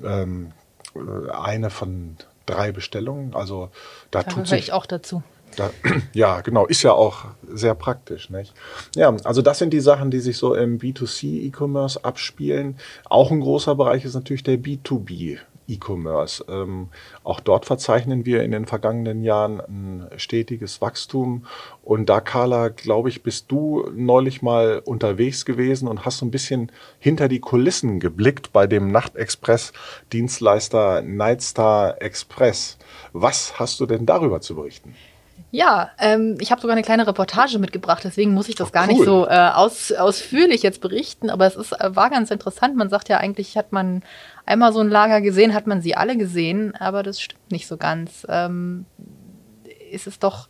ähm, 0.04 0.52
eine 1.32 1.70
von 1.70 2.18
drei 2.46 2.72
Bestellungen. 2.74 3.36
Also 3.36 3.70
da, 4.12 4.24
Da 4.24 4.32
tut 4.32 4.48
sich 4.48 4.60
ich 4.60 4.74
auch 4.74 4.86
dazu. 4.86 5.24
Da, 5.60 5.70
ja, 6.14 6.42
genau, 6.42 6.66
ist 6.66 6.84
ja 6.84 6.94
auch 6.94 7.26
sehr 7.48 7.76
praktisch. 7.76 8.30
Nicht? 8.30 8.54
Ja, 8.96 9.16
also 9.24 9.42
das 9.42 9.60
sind 9.60 9.72
die 9.72 9.80
Sachen, 9.80 10.12
die 10.12 10.20
sich 10.20 10.38
so 10.38 10.56
im 10.56 10.80
B2C-E-Commerce 10.80 12.04
abspielen. 12.04 12.78
Auch 13.06 13.32
ein 13.32 13.42
großer 13.42 13.76
Bereich 13.76 14.06
ist 14.06 14.16
natürlich 14.16 14.44
der 14.44 14.58
B2B. 14.58 15.40
E-Commerce. 15.70 16.44
Ähm, 16.50 16.90
auch 17.24 17.40
dort 17.40 17.66
verzeichnen 17.66 18.26
wir 18.26 18.44
in 18.44 18.52
den 18.52 18.66
vergangenen 18.66 19.24
Jahren 19.24 19.62
ein 19.62 20.08
stetiges 20.18 20.82
Wachstum. 20.82 21.46
Und 21.84 22.10
da, 22.10 22.20
Carla, 22.22 22.70
glaube 22.70 23.10
ich, 23.10 23.22
bist 23.24 23.52
du 23.52 23.90
neulich 23.96 24.42
mal 24.42 24.82
unterwegs 24.84 25.46
gewesen 25.46 25.88
und 25.88 26.06
hast 26.06 26.18
so 26.18 26.26
ein 26.26 26.32
bisschen 26.32 26.72
hinter 26.98 27.28
die 27.28 27.40
Kulissen 27.40 28.00
geblickt 28.00 28.52
bei 28.52 28.66
dem 28.68 28.92
Nachtexpress-Dienstleister 28.92 31.04
Nightstar 31.04 32.02
Express. 32.02 32.78
Was 33.14 33.60
hast 33.60 33.80
du 33.80 33.86
denn 33.86 34.06
darüber 34.06 34.42
zu 34.42 34.56
berichten? 34.56 34.96
Ja, 35.52 35.92
ähm, 35.98 36.38
ich 36.40 36.52
habe 36.52 36.62
sogar 36.62 36.76
eine 36.76 36.84
kleine 36.84 37.08
Reportage 37.08 37.60
mitgebracht, 37.60 38.04
deswegen 38.04 38.34
muss 38.34 38.50
ich 38.50 38.56
das 38.56 38.70
Ach, 38.70 38.74
gar 38.74 38.88
cool. 38.88 38.94
nicht 38.94 39.04
so 39.04 39.28
äh, 39.28 39.50
aus, 39.54 39.92
ausführlich 39.92 40.62
jetzt 40.62 40.82
berichten, 40.82 41.30
aber 41.30 41.48
es 41.48 41.56
ist, 41.56 41.72
äh, 41.74 41.96
war 41.96 42.10
ganz 42.10 42.32
interessant. 42.32 42.76
Man 42.76 42.90
sagt 42.90 43.10
ja 43.10 43.18
eigentlich, 43.18 43.58
hat 43.58 43.72
man 43.72 44.04
einmal 44.46 44.74
so 44.74 44.80
ein 44.80 44.90
Lager 44.90 45.22
gesehen, 45.22 45.54
hat 45.54 45.68
man 45.68 45.82
sie 45.82 45.96
alle 45.96 46.18
gesehen, 46.18 46.76
aber 46.76 47.04
das 47.04 47.20
stimmt 47.20 47.52
nicht 47.52 47.68
so 47.68 47.78
ganz. 47.78 48.26
Ähm, 48.30 48.86
ist 49.92 50.08
es 50.08 50.20
doch 50.20 50.50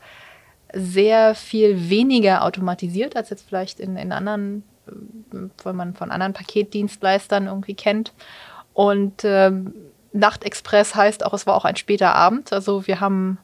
sehr 0.73 1.34
viel 1.34 1.89
weniger 1.89 2.43
automatisiert 2.43 3.15
als 3.15 3.30
jetzt 3.30 3.47
vielleicht 3.47 3.80
in, 3.80 3.95
in 3.95 4.12
anderen, 4.12 4.63
äh, 4.88 5.38
wenn 5.63 5.75
man 5.75 5.93
von 5.93 6.12
anderen 6.12 6.34
Paketdienstleistern 6.34 7.47
irgendwie 7.47 7.75
kennt. 7.75 8.13
Und 8.73 9.21
ähm, 9.23 9.73
Nachtexpress 10.13 10.95
heißt 10.95 11.25
auch, 11.25 11.34
es 11.34 11.47
war 11.47 11.56
auch 11.56 11.65
ein 11.65 11.75
später 11.75 12.15
Abend. 12.15 12.54
Also 12.54 12.88
wir 12.88 12.99
haben 12.99 13.38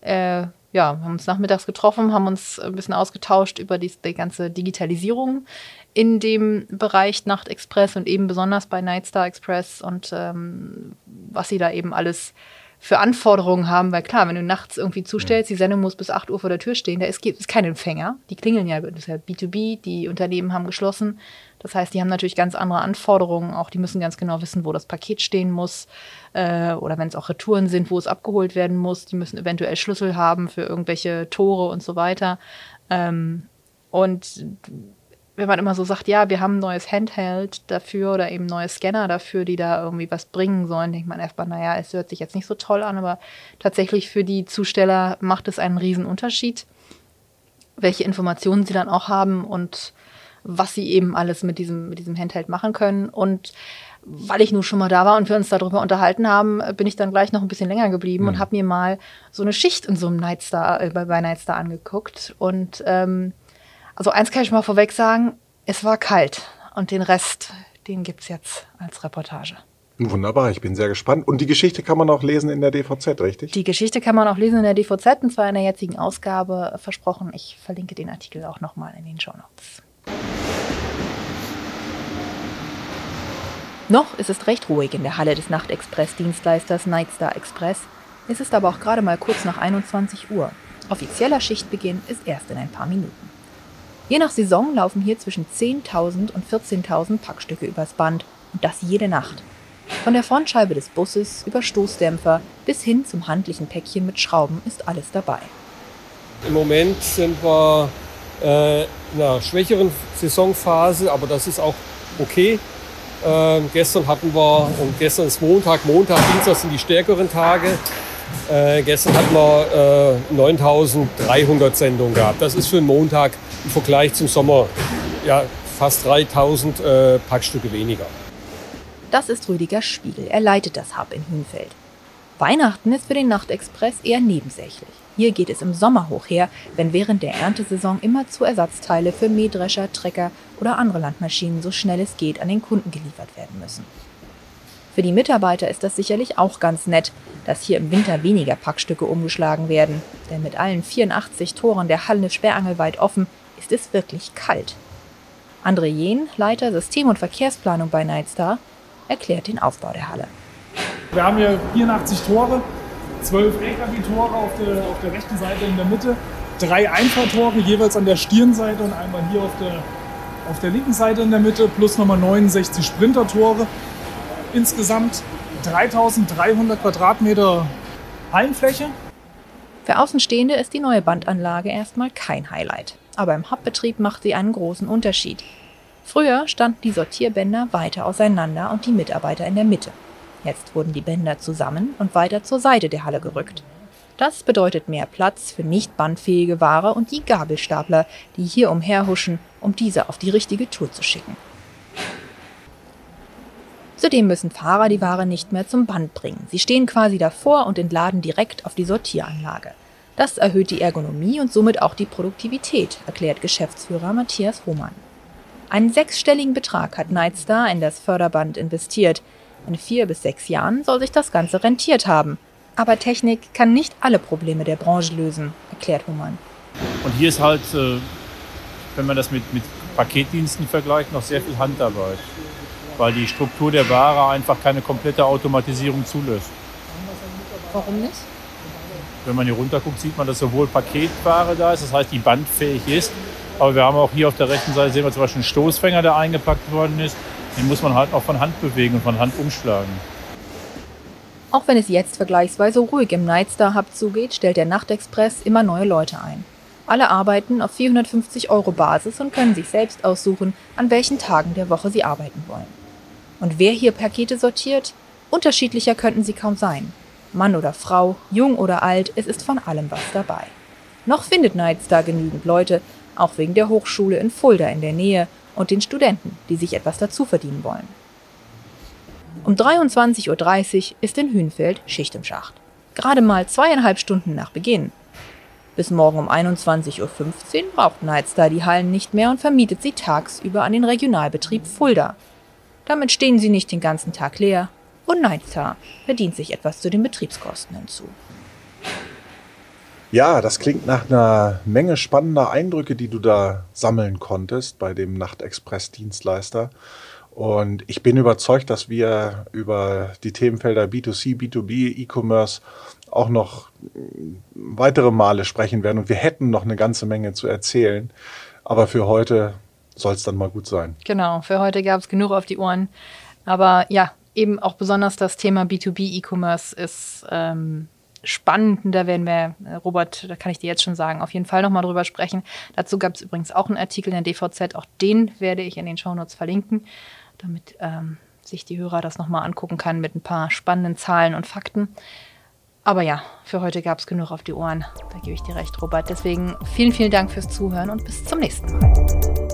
äh, 0.00 0.46
ja, 0.74 0.98
haben 1.02 1.12
uns 1.12 1.26
nachmittags 1.28 1.66
getroffen, 1.66 2.12
haben 2.12 2.26
uns 2.26 2.58
ein 2.58 2.74
bisschen 2.74 2.94
ausgetauscht 2.94 3.60
über 3.60 3.78
die, 3.78 3.92
die 4.04 4.12
ganze 4.12 4.50
Digitalisierung 4.50 5.46
in 5.94 6.18
dem 6.18 6.66
Bereich 6.68 7.26
Nachtexpress 7.26 7.94
und 7.94 8.08
eben 8.08 8.26
besonders 8.26 8.66
bei 8.66 8.80
Nightstar 8.80 9.26
Express 9.26 9.80
und 9.80 10.10
ähm, 10.12 10.96
was 11.06 11.48
sie 11.48 11.58
da 11.58 11.70
eben 11.70 11.94
alles 11.94 12.34
für 12.80 12.98
Anforderungen 12.98 13.70
haben, 13.70 13.92
weil 13.92 14.02
klar, 14.02 14.26
wenn 14.26 14.34
du 14.34 14.42
nachts 14.42 14.76
irgendwie 14.76 15.04
zustellst, 15.04 15.48
die 15.48 15.54
Sendung 15.54 15.80
muss 15.80 15.94
bis 15.94 16.10
8 16.10 16.28
Uhr 16.28 16.40
vor 16.40 16.50
der 16.50 16.58
Tür 16.58 16.74
stehen, 16.74 16.98
da 16.98 17.06
ist, 17.06 17.24
ist 17.24 17.48
kein 17.48 17.64
Empfänger. 17.64 18.16
Die 18.28 18.36
klingeln 18.36 18.66
ja, 18.66 18.80
das 18.80 18.98
ist 18.98 19.06
ja 19.06 19.14
B2B, 19.14 19.80
die 19.80 20.08
Unternehmen 20.08 20.52
haben 20.52 20.66
geschlossen. 20.66 21.20
Das 21.64 21.74
heißt, 21.74 21.94
die 21.94 22.00
haben 22.02 22.08
natürlich 22.08 22.36
ganz 22.36 22.54
andere 22.54 22.80
Anforderungen, 22.80 23.54
auch 23.54 23.70
die 23.70 23.78
müssen 23.78 23.98
ganz 23.98 24.18
genau 24.18 24.42
wissen, 24.42 24.66
wo 24.66 24.72
das 24.72 24.84
Paket 24.84 25.22
stehen 25.22 25.50
muss 25.50 25.88
äh, 26.34 26.74
oder 26.74 26.98
wenn 26.98 27.08
es 27.08 27.16
auch 27.16 27.30
Retouren 27.30 27.68
sind, 27.68 27.90
wo 27.90 27.96
es 27.96 28.06
abgeholt 28.06 28.54
werden 28.54 28.76
muss. 28.76 29.06
Die 29.06 29.16
müssen 29.16 29.38
eventuell 29.38 29.74
Schlüssel 29.74 30.14
haben 30.14 30.50
für 30.50 30.60
irgendwelche 30.60 31.30
Tore 31.30 31.72
und 31.72 31.82
so 31.82 31.96
weiter. 31.96 32.38
Ähm, 32.90 33.48
und 33.90 34.44
wenn 35.36 35.48
man 35.48 35.58
immer 35.58 35.74
so 35.74 35.84
sagt, 35.84 36.06
ja, 36.06 36.28
wir 36.28 36.38
haben 36.38 36.56
ein 36.56 36.60
neues 36.60 36.92
Handheld 36.92 37.62
dafür 37.70 38.12
oder 38.12 38.30
eben 38.30 38.44
neue 38.44 38.68
Scanner 38.68 39.08
dafür, 39.08 39.46
die 39.46 39.56
da 39.56 39.82
irgendwie 39.82 40.10
was 40.10 40.26
bringen 40.26 40.66
sollen, 40.66 40.92
denkt 40.92 41.08
man 41.08 41.18
erstmal, 41.18 41.46
naja, 41.46 41.76
es 41.78 41.94
hört 41.94 42.10
sich 42.10 42.20
jetzt 42.20 42.34
nicht 42.34 42.46
so 42.46 42.54
toll 42.54 42.82
an, 42.82 42.98
aber 42.98 43.18
tatsächlich 43.58 44.10
für 44.10 44.22
die 44.22 44.44
Zusteller 44.44 45.16
macht 45.20 45.48
es 45.48 45.58
einen 45.58 45.78
riesen 45.78 46.04
Unterschied, 46.04 46.66
welche 47.78 48.04
Informationen 48.04 48.66
sie 48.66 48.74
dann 48.74 48.90
auch 48.90 49.08
haben 49.08 49.44
und 49.46 49.94
was 50.44 50.74
sie 50.74 50.90
eben 50.90 51.16
alles 51.16 51.42
mit 51.42 51.58
diesem, 51.58 51.88
mit 51.88 51.98
diesem 51.98 52.16
Handheld 52.16 52.48
machen 52.48 52.72
können. 52.72 53.08
Und 53.08 53.52
weil 54.02 54.42
ich 54.42 54.52
nun 54.52 54.62
schon 54.62 54.78
mal 54.78 54.88
da 54.88 55.04
war 55.04 55.16
und 55.16 55.28
wir 55.28 55.36
uns 55.36 55.48
darüber 55.48 55.80
unterhalten 55.80 56.28
haben, 56.28 56.60
bin 56.76 56.86
ich 56.86 56.96
dann 56.96 57.10
gleich 57.10 57.32
noch 57.32 57.42
ein 57.42 57.48
bisschen 57.48 57.68
länger 57.68 57.88
geblieben 57.88 58.28
und 58.28 58.38
habe 58.38 58.54
mir 58.54 58.64
mal 58.64 58.98
so 59.30 59.42
eine 59.42 59.52
Schicht 59.52 59.86
in 59.86 59.96
so 59.96 60.06
einem 60.06 60.16
Nightstar, 60.16 60.80
äh, 60.80 60.90
bei, 60.90 61.06
bei 61.06 61.20
Nightstar 61.20 61.56
angeguckt. 61.56 62.34
Und 62.38 62.84
ähm, 62.86 63.32
also 63.94 64.10
eins 64.10 64.30
kann 64.30 64.42
ich 64.42 64.52
mal 64.52 64.62
vorweg 64.62 64.92
sagen, 64.92 65.32
es 65.66 65.84
war 65.84 65.96
kalt 65.96 66.42
und 66.74 66.90
den 66.90 67.02
Rest, 67.02 67.52
den 67.88 68.02
gibt's 68.02 68.28
jetzt 68.28 68.66
als 68.78 69.02
Reportage. 69.02 69.56
Wunderbar, 69.98 70.50
ich 70.50 70.60
bin 70.60 70.74
sehr 70.74 70.88
gespannt. 70.88 71.26
Und 71.28 71.40
die 71.40 71.46
Geschichte 71.46 71.84
kann 71.84 71.96
man 71.96 72.10
auch 72.10 72.24
lesen 72.24 72.50
in 72.50 72.60
der 72.60 72.72
DVZ, 72.72 73.20
richtig? 73.20 73.52
Die 73.52 73.62
Geschichte 73.62 74.00
kann 74.00 74.16
man 74.16 74.26
auch 74.26 74.36
lesen 74.36 74.56
in 74.56 74.64
der 74.64 74.74
DVZ 74.74 75.22
und 75.22 75.32
zwar 75.32 75.48
in 75.48 75.54
der 75.54 75.62
jetzigen 75.62 75.96
Ausgabe 75.96 76.74
versprochen. 76.78 77.30
Ich 77.32 77.58
verlinke 77.62 77.94
den 77.94 78.10
Artikel 78.10 78.44
auch 78.44 78.60
nochmal 78.60 78.94
in 78.98 79.04
den 79.04 79.20
Show 79.20 79.32
Notes. 79.32 79.83
Noch 83.90 84.18
ist 84.18 84.30
es 84.30 84.46
recht 84.46 84.70
ruhig 84.70 84.94
in 84.94 85.02
der 85.02 85.18
Halle 85.18 85.34
des 85.34 85.50
Nachtexpress-Dienstleisters 85.50 86.86
Nightstar 86.86 87.36
Express. 87.36 87.80
Es 88.28 88.40
ist 88.40 88.54
aber 88.54 88.70
auch 88.70 88.80
gerade 88.80 89.02
mal 89.02 89.18
kurz 89.18 89.44
nach 89.44 89.58
21 89.58 90.30
Uhr. 90.30 90.52
Offizieller 90.88 91.38
Schichtbeginn 91.38 92.00
ist 92.08 92.20
erst 92.24 92.50
in 92.50 92.56
ein 92.56 92.70
paar 92.70 92.86
Minuten. 92.86 93.30
Je 94.08 94.18
nach 94.18 94.30
Saison 94.30 94.74
laufen 94.74 95.02
hier 95.02 95.18
zwischen 95.18 95.44
10.000 95.46 96.32
und 96.32 96.50
14.000 96.50 97.18
Packstücke 97.18 97.66
übers 97.66 97.92
Band 97.92 98.24
und 98.54 98.64
das 98.64 98.78
jede 98.80 99.08
Nacht. 99.08 99.42
Von 100.02 100.14
der 100.14 100.22
Frontscheibe 100.22 100.74
des 100.74 100.88
Busses 100.88 101.44
über 101.46 101.60
Stoßdämpfer 101.60 102.40
bis 102.64 102.82
hin 102.82 103.04
zum 103.04 103.28
handlichen 103.28 103.66
Päckchen 103.66 104.06
mit 104.06 104.18
Schrauben 104.18 104.62
ist 104.64 104.88
alles 104.88 105.10
dabei. 105.12 105.40
Im 106.46 106.54
Moment 106.54 107.02
sind 107.02 107.42
wir 107.42 107.90
äh, 108.44 108.82
in 108.82 108.88
einer 109.16 109.40
schwächeren 109.40 109.90
Saisonphase, 110.20 111.10
aber 111.10 111.26
das 111.26 111.46
ist 111.46 111.58
auch 111.58 111.74
okay. 112.18 112.58
Äh, 113.24 113.60
gestern 113.72 114.06
hatten 114.06 114.34
wir, 114.34 114.70
und 114.80 114.98
gestern 114.98 115.26
ist 115.26 115.40
Montag, 115.40 115.84
Montag, 115.86 116.18
Dienstag 116.32 116.56
sind 116.56 116.72
die 116.72 116.78
stärkeren 116.78 117.30
Tage. 117.30 117.78
Äh, 118.50 118.82
gestern 118.82 119.14
hatten 119.16 119.34
wir 119.34 120.18
äh, 120.30 120.34
9300 120.34 121.76
Sendungen 121.76 122.14
gehabt. 122.14 122.42
Das 122.42 122.54
ist 122.54 122.68
für 122.68 122.78
einen 122.78 122.86
Montag 122.86 123.32
im 123.64 123.70
Vergleich 123.70 124.12
zum 124.12 124.28
Sommer 124.28 124.66
ja, 125.26 125.44
fast 125.78 126.04
3000 126.04 126.80
äh, 126.80 127.18
Packstücke 127.18 127.72
weniger. 127.72 128.06
Das 129.10 129.28
ist 129.28 129.48
Rüdiger 129.48 129.80
Spiegel. 129.80 130.26
Er 130.28 130.40
leitet 130.40 130.76
das 130.76 130.98
Hub 130.98 131.12
in 131.12 131.24
Hünfeld. 131.30 131.68
Weihnachten 132.38 132.92
ist 132.92 133.06
für 133.06 133.14
den 133.14 133.28
Nachtexpress 133.28 134.00
eher 134.02 134.20
nebensächlich. 134.20 134.88
Hier 135.16 135.30
geht 135.30 135.50
es 135.50 135.62
im 135.62 135.72
Sommer 135.72 136.08
hoch 136.08 136.26
her, 136.28 136.48
wenn 136.74 136.92
während 136.92 137.22
der 137.22 137.34
Erntesaison 137.34 138.00
immer 138.00 138.26
zu 138.26 138.44
Ersatzteile 138.44 139.12
für 139.12 139.28
Mähdrescher, 139.28 139.92
Trecker 139.92 140.32
oder 140.60 140.76
andere 140.76 140.98
Landmaschinen 140.98 141.62
so 141.62 141.70
schnell 141.70 142.00
es 142.00 142.16
geht 142.16 142.40
an 142.40 142.48
den 142.48 142.60
Kunden 142.60 142.90
geliefert 142.90 143.36
werden 143.36 143.60
müssen. 143.60 143.84
Für 144.96 145.02
die 145.02 145.12
Mitarbeiter 145.12 145.68
ist 145.68 145.84
das 145.84 145.94
sicherlich 145.94 146.36
auch 146.36 146.58
ganz 146.58 146.88
nett, 146.88 147.12
dass 147.46 147.62
hier 147.62 147.78
im 147.78 147.92
Winter 147.92 148.24
weniger 148.24 148.56
Packstücke 148.56 149.04
umgeschlagen 149.04 149.68
werden, 149.68 150.02
denn 150.30 150.42
mit 150.42 150.58
allen 150.58 150.82
84 150.82 151.54
Toren 151.54 151.86
der 151.86 152.08
Halle 152.08 152.30
sperrangelweit 152.30 152.98
offen 152.98 153.28
ist 153.58 153.70
es 153.70 153.92
wirklich 153.92 154.34
kalt. 154.34 154.74
André 155.64 155.86
Jehn, 155.86 156.28
Leiter 156.36 156.72
System- 156.72 157.08
und 157.08 157.18
Verkehrsplanung 157.18 157.90
bei 157.90 158.02
Nightstar, 158.02 158.58
erklärt 159.08 159.46
den 159.46 159.60
Aufbau 159.60 159.92
der 159.92 160.08
Halle. 160.08 160.26
Wir 161.14 161.22
haben 161.22 161.36
hier 161.36 161.60
84 161.74 162.22
Tore, 162.22 162.60
zwölf 163.22 163.54
LKW-Tore 163.60 164.34
auf 164.34 164.50
der, 164.58 164.82
auf 164.82 165.00
der 165.00 165.12
rechten 165.12 165.38
Seite 165.38 165.64
in 165.64 165.76
der 165.76 165.84
Mitte, 165.84 166.16
drei 166.58 166.90
Einfahrtore 166.90 167.60
jeweils 167.60 167.96
an 167.96 168.04
der 168.04 168.16
Stirnseite 168.16 168.82
und 168.82 168.92
einmal 168.92 169.22
hier 169.30 169.42
auf 169.42 169.52
der, 169.60 169.74
auf 170.50 170.58
der 170.58 170.70
linken 170.70 170.92
Seite 170.92 171.22
in 171.22 171.30
der 171.30 171.38
Mitte, 171.38 171.68
plus 171.68 171.98
nochmal 171.98 172.18
69 172.18 172.84
Sprintertore. 172.84 173.68
Insgesamt 174.54 175.22
3300 175.62 176.82
Quadratmeter 176.82 177.64
Hallenfläche. 178.32 178.86
Für 179.84 180.00
Außenstehende 180.00 180.54
ist 180.54 180.72
die 180.72 180.80
neue 180.80 181.00
Bandanlage 181.00 181.70
erstmal 181.70 182.10
kein 182.10 182.50
Highlight. 182.50 182.96
Aber 183.14 183.36
im 183.36 183.52
Hubbetrieb 183.52 184.00
macht 184.00 184.24
sie 184.24 184.34
einen 184.34 184.52
großen 184.52 184.88
Unterschied. 184.88 185.44
Früher 186.04 186.48
standen 186.48 186.80
die 186.82 186.90
Sortierbänder 186.90 187.68
weiter 187.70 188.04
auseinander 188.04 188.72
und 188.72 188.84
die 188.86 188.92
Mitarbeiter 188.92 189.46
in 189.46 189.54
der 189.54 189.64
Mitte. 189.64 189.92
Jetzt 190.44 190.74
wurden 190.74 190.92
die 190.92 191.00
Bänder 191.00 191.38
zusammen 191.38 191.94
und 191.98 192.14
weiter 192.14 192.42
zur 192.42 192.60
Seite 192.60 192.88
der 192.88 193.04
Halle 193.04 193.20
gerückt. 193.20 193.62
Das 194.16 194.44
bedeutet 194.44 194.88
mehr 194.88 195.06
Platz 195.06 195.50
für 195.50 195.64
nicht 195.64 195.96
bandfähige 195.96 196.60
Ware 196.60 196.94
und 196.94 197.10
die 197.10 197.24
Gabelstapler, 197.24 198.06
die 198.36 198.44
hier 198.44 198.70
umherhuschen, 198.70 199.40
um 199.60 199.74
diese 199.74 200.08
auf 200.08 200.18
die 200.18 200.30
richtige 200.30 200.70
Tour 200.70 200.92
zu 200.92 201.02
schicken. 201.02 201.36
Zudem 203.96 204.26
müssen 204.26 204.50
Fahrer 204.50 204.88
die 204.88 205.00
Ware 205.00 205.24
nicht 205.24 205.52
mehr 205.52 205.66
zum 205.66 205.86
Band 205.86 206.14
bringen. 206.14 206.46
Sie 206.50 206.58
stehen 206.58 206.86
quasi 206.86 207.16
davor 207.16 207.66
und 207.66 207.78
entladen 207.78 208.20
direkt 208.20 208.66
auf 208.66 208.74
die 208.74 208.84
Sortieranlage. 208.84 209.70
Das 210.16 210.38
erhöht 210.38 210.70
die 210.70 210.80
Ergonomie 210.80 211.40
und 211.40 211.52
somit 211.52 211.82
auch 211.82 211.94
die 211.94 212.04
Produktivität, 212.04 212.98
erklärt 213.06 213.40
Geschäftsführer 213.40 214.12
Matthias 214.12 214.62
Hohmann. 214.66 214.94
Einen 215.70 215.92
sechsstelligen 215.92 216.54
Betrag 216.54 216.98
hat 216.98 217.10
Nightstar 217.10 217.68
in 217.70 217.80
das 217.80 217.98
Förderband 217.98 218.56
investiert. 218.56 219.22
In 219.66 219.76
vier 219.76 220.06
bis 220.06 220.22
sechs 220.22 220.48
Jahren 220.48 220.84
soll 220.84 221.00
sich 221.00 221.10
das 221.10 221.32
Ganze 221.32 221.64
rentiert 221.64 222.06
haben. 222.06 222.36
Aber 222.76 222.98
Technik 222.98 223.54
kann 223.54 223.72
nicht 223.72 223.94
alle 224.00 224.18
Probleme 224.18 224.64
der 224.64 224.76
Branche 224.76 225.14
lösen, 225.14 225.54
erklärt 225.70 226.06
Humann. 226.06 226.36
Und 227.04 227.12
hier 227.12 227.28
ist 227.28 227.40
halt, 227.40 227.62
äh, 227.72 227.98
wenn 228.96 229.06
man 229.06 229.16
das 229.16 229.30
mit, 229.30 229.42
mit 229.54 229.62
Paketdiensten 229.96 230.66
vergleicht, 230.66 231.12
noch 231.12 231.22
sehr 231.22 231.40
viel 231.40 231.56
Handarbeit. 231.56 232.18
Weil 232.98 233.12
die 233.12 233.26
Struktur 233.26 233.70
der 233.70 233.88
Ware 233.88 234.30
einfach 234.30 234.56
keine 234.62 234.80
komplette 234.80 235.24
Automatisierung 235.24 236.04
zulässt. 236.04 236.50
Warum 237.72 238.00
nicht? 238.00 238.14
Wenn 239.24 239.36
man 239.36 239.46
hier 239.46 239.54
runter 239.54 239.80
guckt, 239.80 239.98
sieht 240.00 240.16
man, 240.18 240.26
dass 240.26 240.38
sowohl 240.40 240.66
Paketware 240.66 241.56
da 241.56 241.72
ist, 241.72 241.82
das 241.82 241.92
heißt, 241.92 242.12
die 242.12 242.18
bandfähig 242.18 242.86
ist. 242.86 243.12
Aber 243.58 243.74
wir 243.74 243.82
haben 243.82 243.96
auch 243.96 244.10
hier 244.12 244.28
auf 244.28 244.36
der 244.36 244.48
rechten 244.48 244.74
Seite, 244.74 244.92
sehen 244.92 245.04
wir 245.04 245.12
zum 245.12 245.22
Beispiel 245.22 245.38
einen 245.38 245.44
Stoßfänger, 245.44 246.02
der 246.02 246.16
eingepackt 246.16 246.70
worden 246.72 247.00
ist. 247.00 247.16
Den 247.56 247.68
muss 247.68 247.82
man 247.82 247.94
halt 247.94 248.12
auch 248.12 248.22
von 248.22 248.40
Hand 248.40 248.60
bewegen 248.60 248.96
und 248.96 249.02
von 249.02 249.18
Hand 249.18 249.34
umschlagen. 249.38 249.90
Auch 251.50 251.68
wenn 251.68 251.76
es 251.76 251.88
jetzt 251.88 252.16
vergleichsweise 252.16 252.80
ruhig 252.80 253.12
im 253.12 253.24
Nightstar 253.24 253.74
Hub 253.74 253.86
zugeht, 253.94 254.34
stellt 254.34 254.56
der 254.56 254.64
Nachtexpress 254.64 255.42
immer 255.44 255.62
neue 255.62 255.84
Leute 255.84 256.20
ein. 256.20 256.44
Alle 256.86 257.10
arbeiten 257.10 257.62
auf 257.62 257.70
450 257.70 258.50
Euro 258.50 258.72
Basis 258.72 259.20
und 259.20 259.32
können 259.32 259.54
sich 259.54 259.68
selbst 259.68 260.04
aussuchen, 260.04 260.52
an 260.76 260.90
welchen 260.90 261.18
Tagen 261.18 261.54
der 261.54 261.70
Woche 261.70 261.90
sie 261.90 262.04
arbeiten 262.04 262.42
wollen. 262.48 262.66
Und 263.40 263.58
wer 263.58 263.72
hier 263.72 263.92
Pakete 263.92 264.36
sortiert? 264.36 264.94
Unterschiedlicher 265.30 265.94
könnten 265.94 266.24
sie 266.24 266.32
kaum 266.32 266.56
sein. 266.56 266.92
Mann 267.32 267.56
oder 267.56 267.72
Frau, 267.72 268.16
jung 268.30 268.56
oder 268.56 268.82
alt, 268.82 269.12
es 269.16 269.26
ist 269.26 269.42
von 269.42 269.58
allem 269.58 269.90
was 269.90 270.00
dabei. 270.12 270.44
Noch 271.06 271.22
findet 271.22 271.54
Nightstar 271.54 272.02
genügend 272.02 272.44
Leute, 272.44 272.80
auch 273.16 273.32
wegen 273.36 273.54
der 273.54 273.68
Hochschule 273.68 274.18
in 274.18 274.30
Fulda 274.30 274.68
in 274.68 274.80
der 274.80 274.92
Nähe 274.92 275.28
und 275.54 275.70
den 275.70 275.80
Studenten, 275.80 276.36
die 276.48 276.56
sich 276.56 276.74
etwas 276.74 276.98
dazu 276.98 277.24
verdienen 277.24 277.64
wollen. 277.64 277.88
Um 279.44 279.54
23.30 279.54 280.90
Uhr 280.90 280.96
ist 281.00 281.18
in 281.18 281.32
Hünfeld 281.32 281.80
Schicht 281.86 282.14
im 282.14 282.24
Schacht. 282.24 282.54
Gerade 282.94 283.20
mal 283.20 283.46
zweieinhalb 283.46 283.98
Stunden 283.98 284.34
nach 284.34 284.50
Beginn. 284.50 284.92
Bis 285.76 285.90
morgen 285.90 286.18
um 286.18 286.30
21.15 286.30 287.00
Uhr 287.00 287.08
braucht 287.74 288.02
Nightstar 288.02 288.48
die 288.48 288.64
Hallen 288.64 288.92
nicht 288.92 289.12
mehr 289.12 289.30
und 289.30 289.40
vermietet 289.40 289.82
sie 289.82 289.92
tagsüber 289.92 290.62
an 290.62 290.72
den 290.72 290.84
Regionalbetrieb 290.84 291.66
Fulda. 291.66 292.14
Damit 292.84 293.10
stehen 293.10 293.38
sie 293.38 293.48
nicht 293.48 293.72
den 293.72 293.80
ganzen 293.80 294.12
Tag 294.12 294.38
leer 294.38 294.68
und 295.06 295.20
Nightstar 295.20 295.76
verdient 296.04 296.36
sich 296.36 296.52
etwas 296.52 296.80
zu 296.80 296.90
den 296.90 297.02
Betriebskosten 297.02 297.76
hinzu. 297.76 298.04
Ja, 300.14 300.40
das 300.40 300.60
klingt 300.60 300.86
nach 300.86 301.10
einer 301.10 301.58
Menge 301.64 301.96
spannender 301.96 302.52
Eindrücke, 302.52 302.94
die 302.94 303.08
du 303.08 303.18
da 303.18 303.64
sammeln 303.72 304.20
konntest 304.20 304.78
bei 304.78 304.94
dem 304.94 305.14
Nachtexpress-Dienstleister. 305.14 306.70
Und 307.32 307.82
ich 307.88 308.04
bin 308.04 308.16
überzeugt, 308.16 308.70
dass 308.70 308.88
wir 308.88 309.46
über 309.50 310.12
die 310.22 310.32
Themenfelder 310.32 310.84
B2C, 310.84 311.36
B2B, 311.36 311.98
E-Commerce 311.98 312.60
auch 313.10 313.28
noch 313.28 313.70
weitere 314.54 315.10
Male 315.10 315.44
sprechen 315.44 315.82
werden. 315.82 315.98
Und 315.98 316.08
wir 316.08 316.14
hätten 316.14 316.48
noch 316.48 316.62
eine 316.62 316.76
ganze 316.76 317.06
Menge 317.06 317.32
zu 317.32 317.48
erzählen. 317.48 318.12
Aber 318.62 318.86
für 318.86 319.08
heute 319.08 319.54
soll 319.96 320.14
es 320.14 320.22
dann 320.22 320.36
mal 320.36 320.48
gut 320.48 320.68
sein. 320.68 320.94
Genau, 321.04 321.40
für 321.40 321.58
heute 321.58 321.82
gab 321.82 322.00
es 322.00 322.08
genug 322.08 322.30
auf 322.30 322.46
die 322.46 322.58
Ohren. 322.58 322.88
Aber 323.46 323.86
ja, 323.88 324.12
eben 324.36 324.60
auch 324.60 324.74
besonders 324.74 325.16
das 325.16 325.36
Thema 325.36 325.62
B2B 325.62 326.18
E-Commerce 326.18 326.76
ist 326.76 327.26
ähm, 327.32 327.88
spannend. 328.24 328.80
Da 328.84 329.06
werden 329.06 329.26
wir, 329.26 329.54
äh, 329.64 329.74
Robert, 329.76 330.28
da 330.28 330.36
kann 330.36 330.52
ich 330.52 330.58
dir 330.58 330.66
jetzt 330.66 330.82
schon 330.82 330.94
sagen, 330.94 331.22
auf 331.22 331.32
jeden 331.32 331.46
Fall 331.46 331.62
nochmal 331.62 331.82
drüber 331.82 332.04
sprechen. 332.04 332.42
Dazu 332.76 332.98
gab 332.98 333.14
es 333.14 333.22
übrigens 333.22 333.52
auch 333.52 333.68
einen 333.68 333.78
Artikel 333.78 334.12
in 334.12 334.22
der 334.22 334.32
DVZ. 334.32 334.74
Auch 334.74 334.86
den 335.00 335.30
werde 335.40 335.62
ich 335.62 335.76
in 335.76 335.86
den 335.86 335.96
Shownotes 335.96 336.34
verlinken, 336.34 336.84
damit 337.38 337.76
ähm, 337.80 338.18
sich 338.42 338.64
die 338.64 338.78
Hörer 338.78 339.00
das 339.00 339.18
nochmal 339.18 339.44
angucken 339.44 339.76
kann 339.76 340.00
mit 340.00 340.14
ein 340.14 340.20
paar 340.20 340.50
spannenden 340.50 340.96
Zahlen 340.96 341.34
und 341.34 341.46
Fakten. 341.46 341.88
Aber 342.84 343.00
ja, 343.00 343.22
für 343.44 343.62
heute 343.62 343.80
gab 343.80 343.98
es 343.98 344.06
genug 344.06 344.30
auf 344.30 344.42
die 344.42 344.52
Ohren. 344.52 344.84
Da 345.10 345.18
gebe 345.18 345.32
ich 345.32 345.42
dir 345.42 345.56
recht, 345.56 345.80
Robert. 345.80 346.10
Deswegen 346.10 346.54
vielen, 346.74 346.92
vielen 346.92 347.10
Dank 347.10 347.30
fürs 347.30 347.48
Zuhören 347.48 347.88
und 347.88 348.04
bis 348.04 348.24
zum 348.24 348.40
nächsten 348.40 348.78
Mal. 348.78 349.53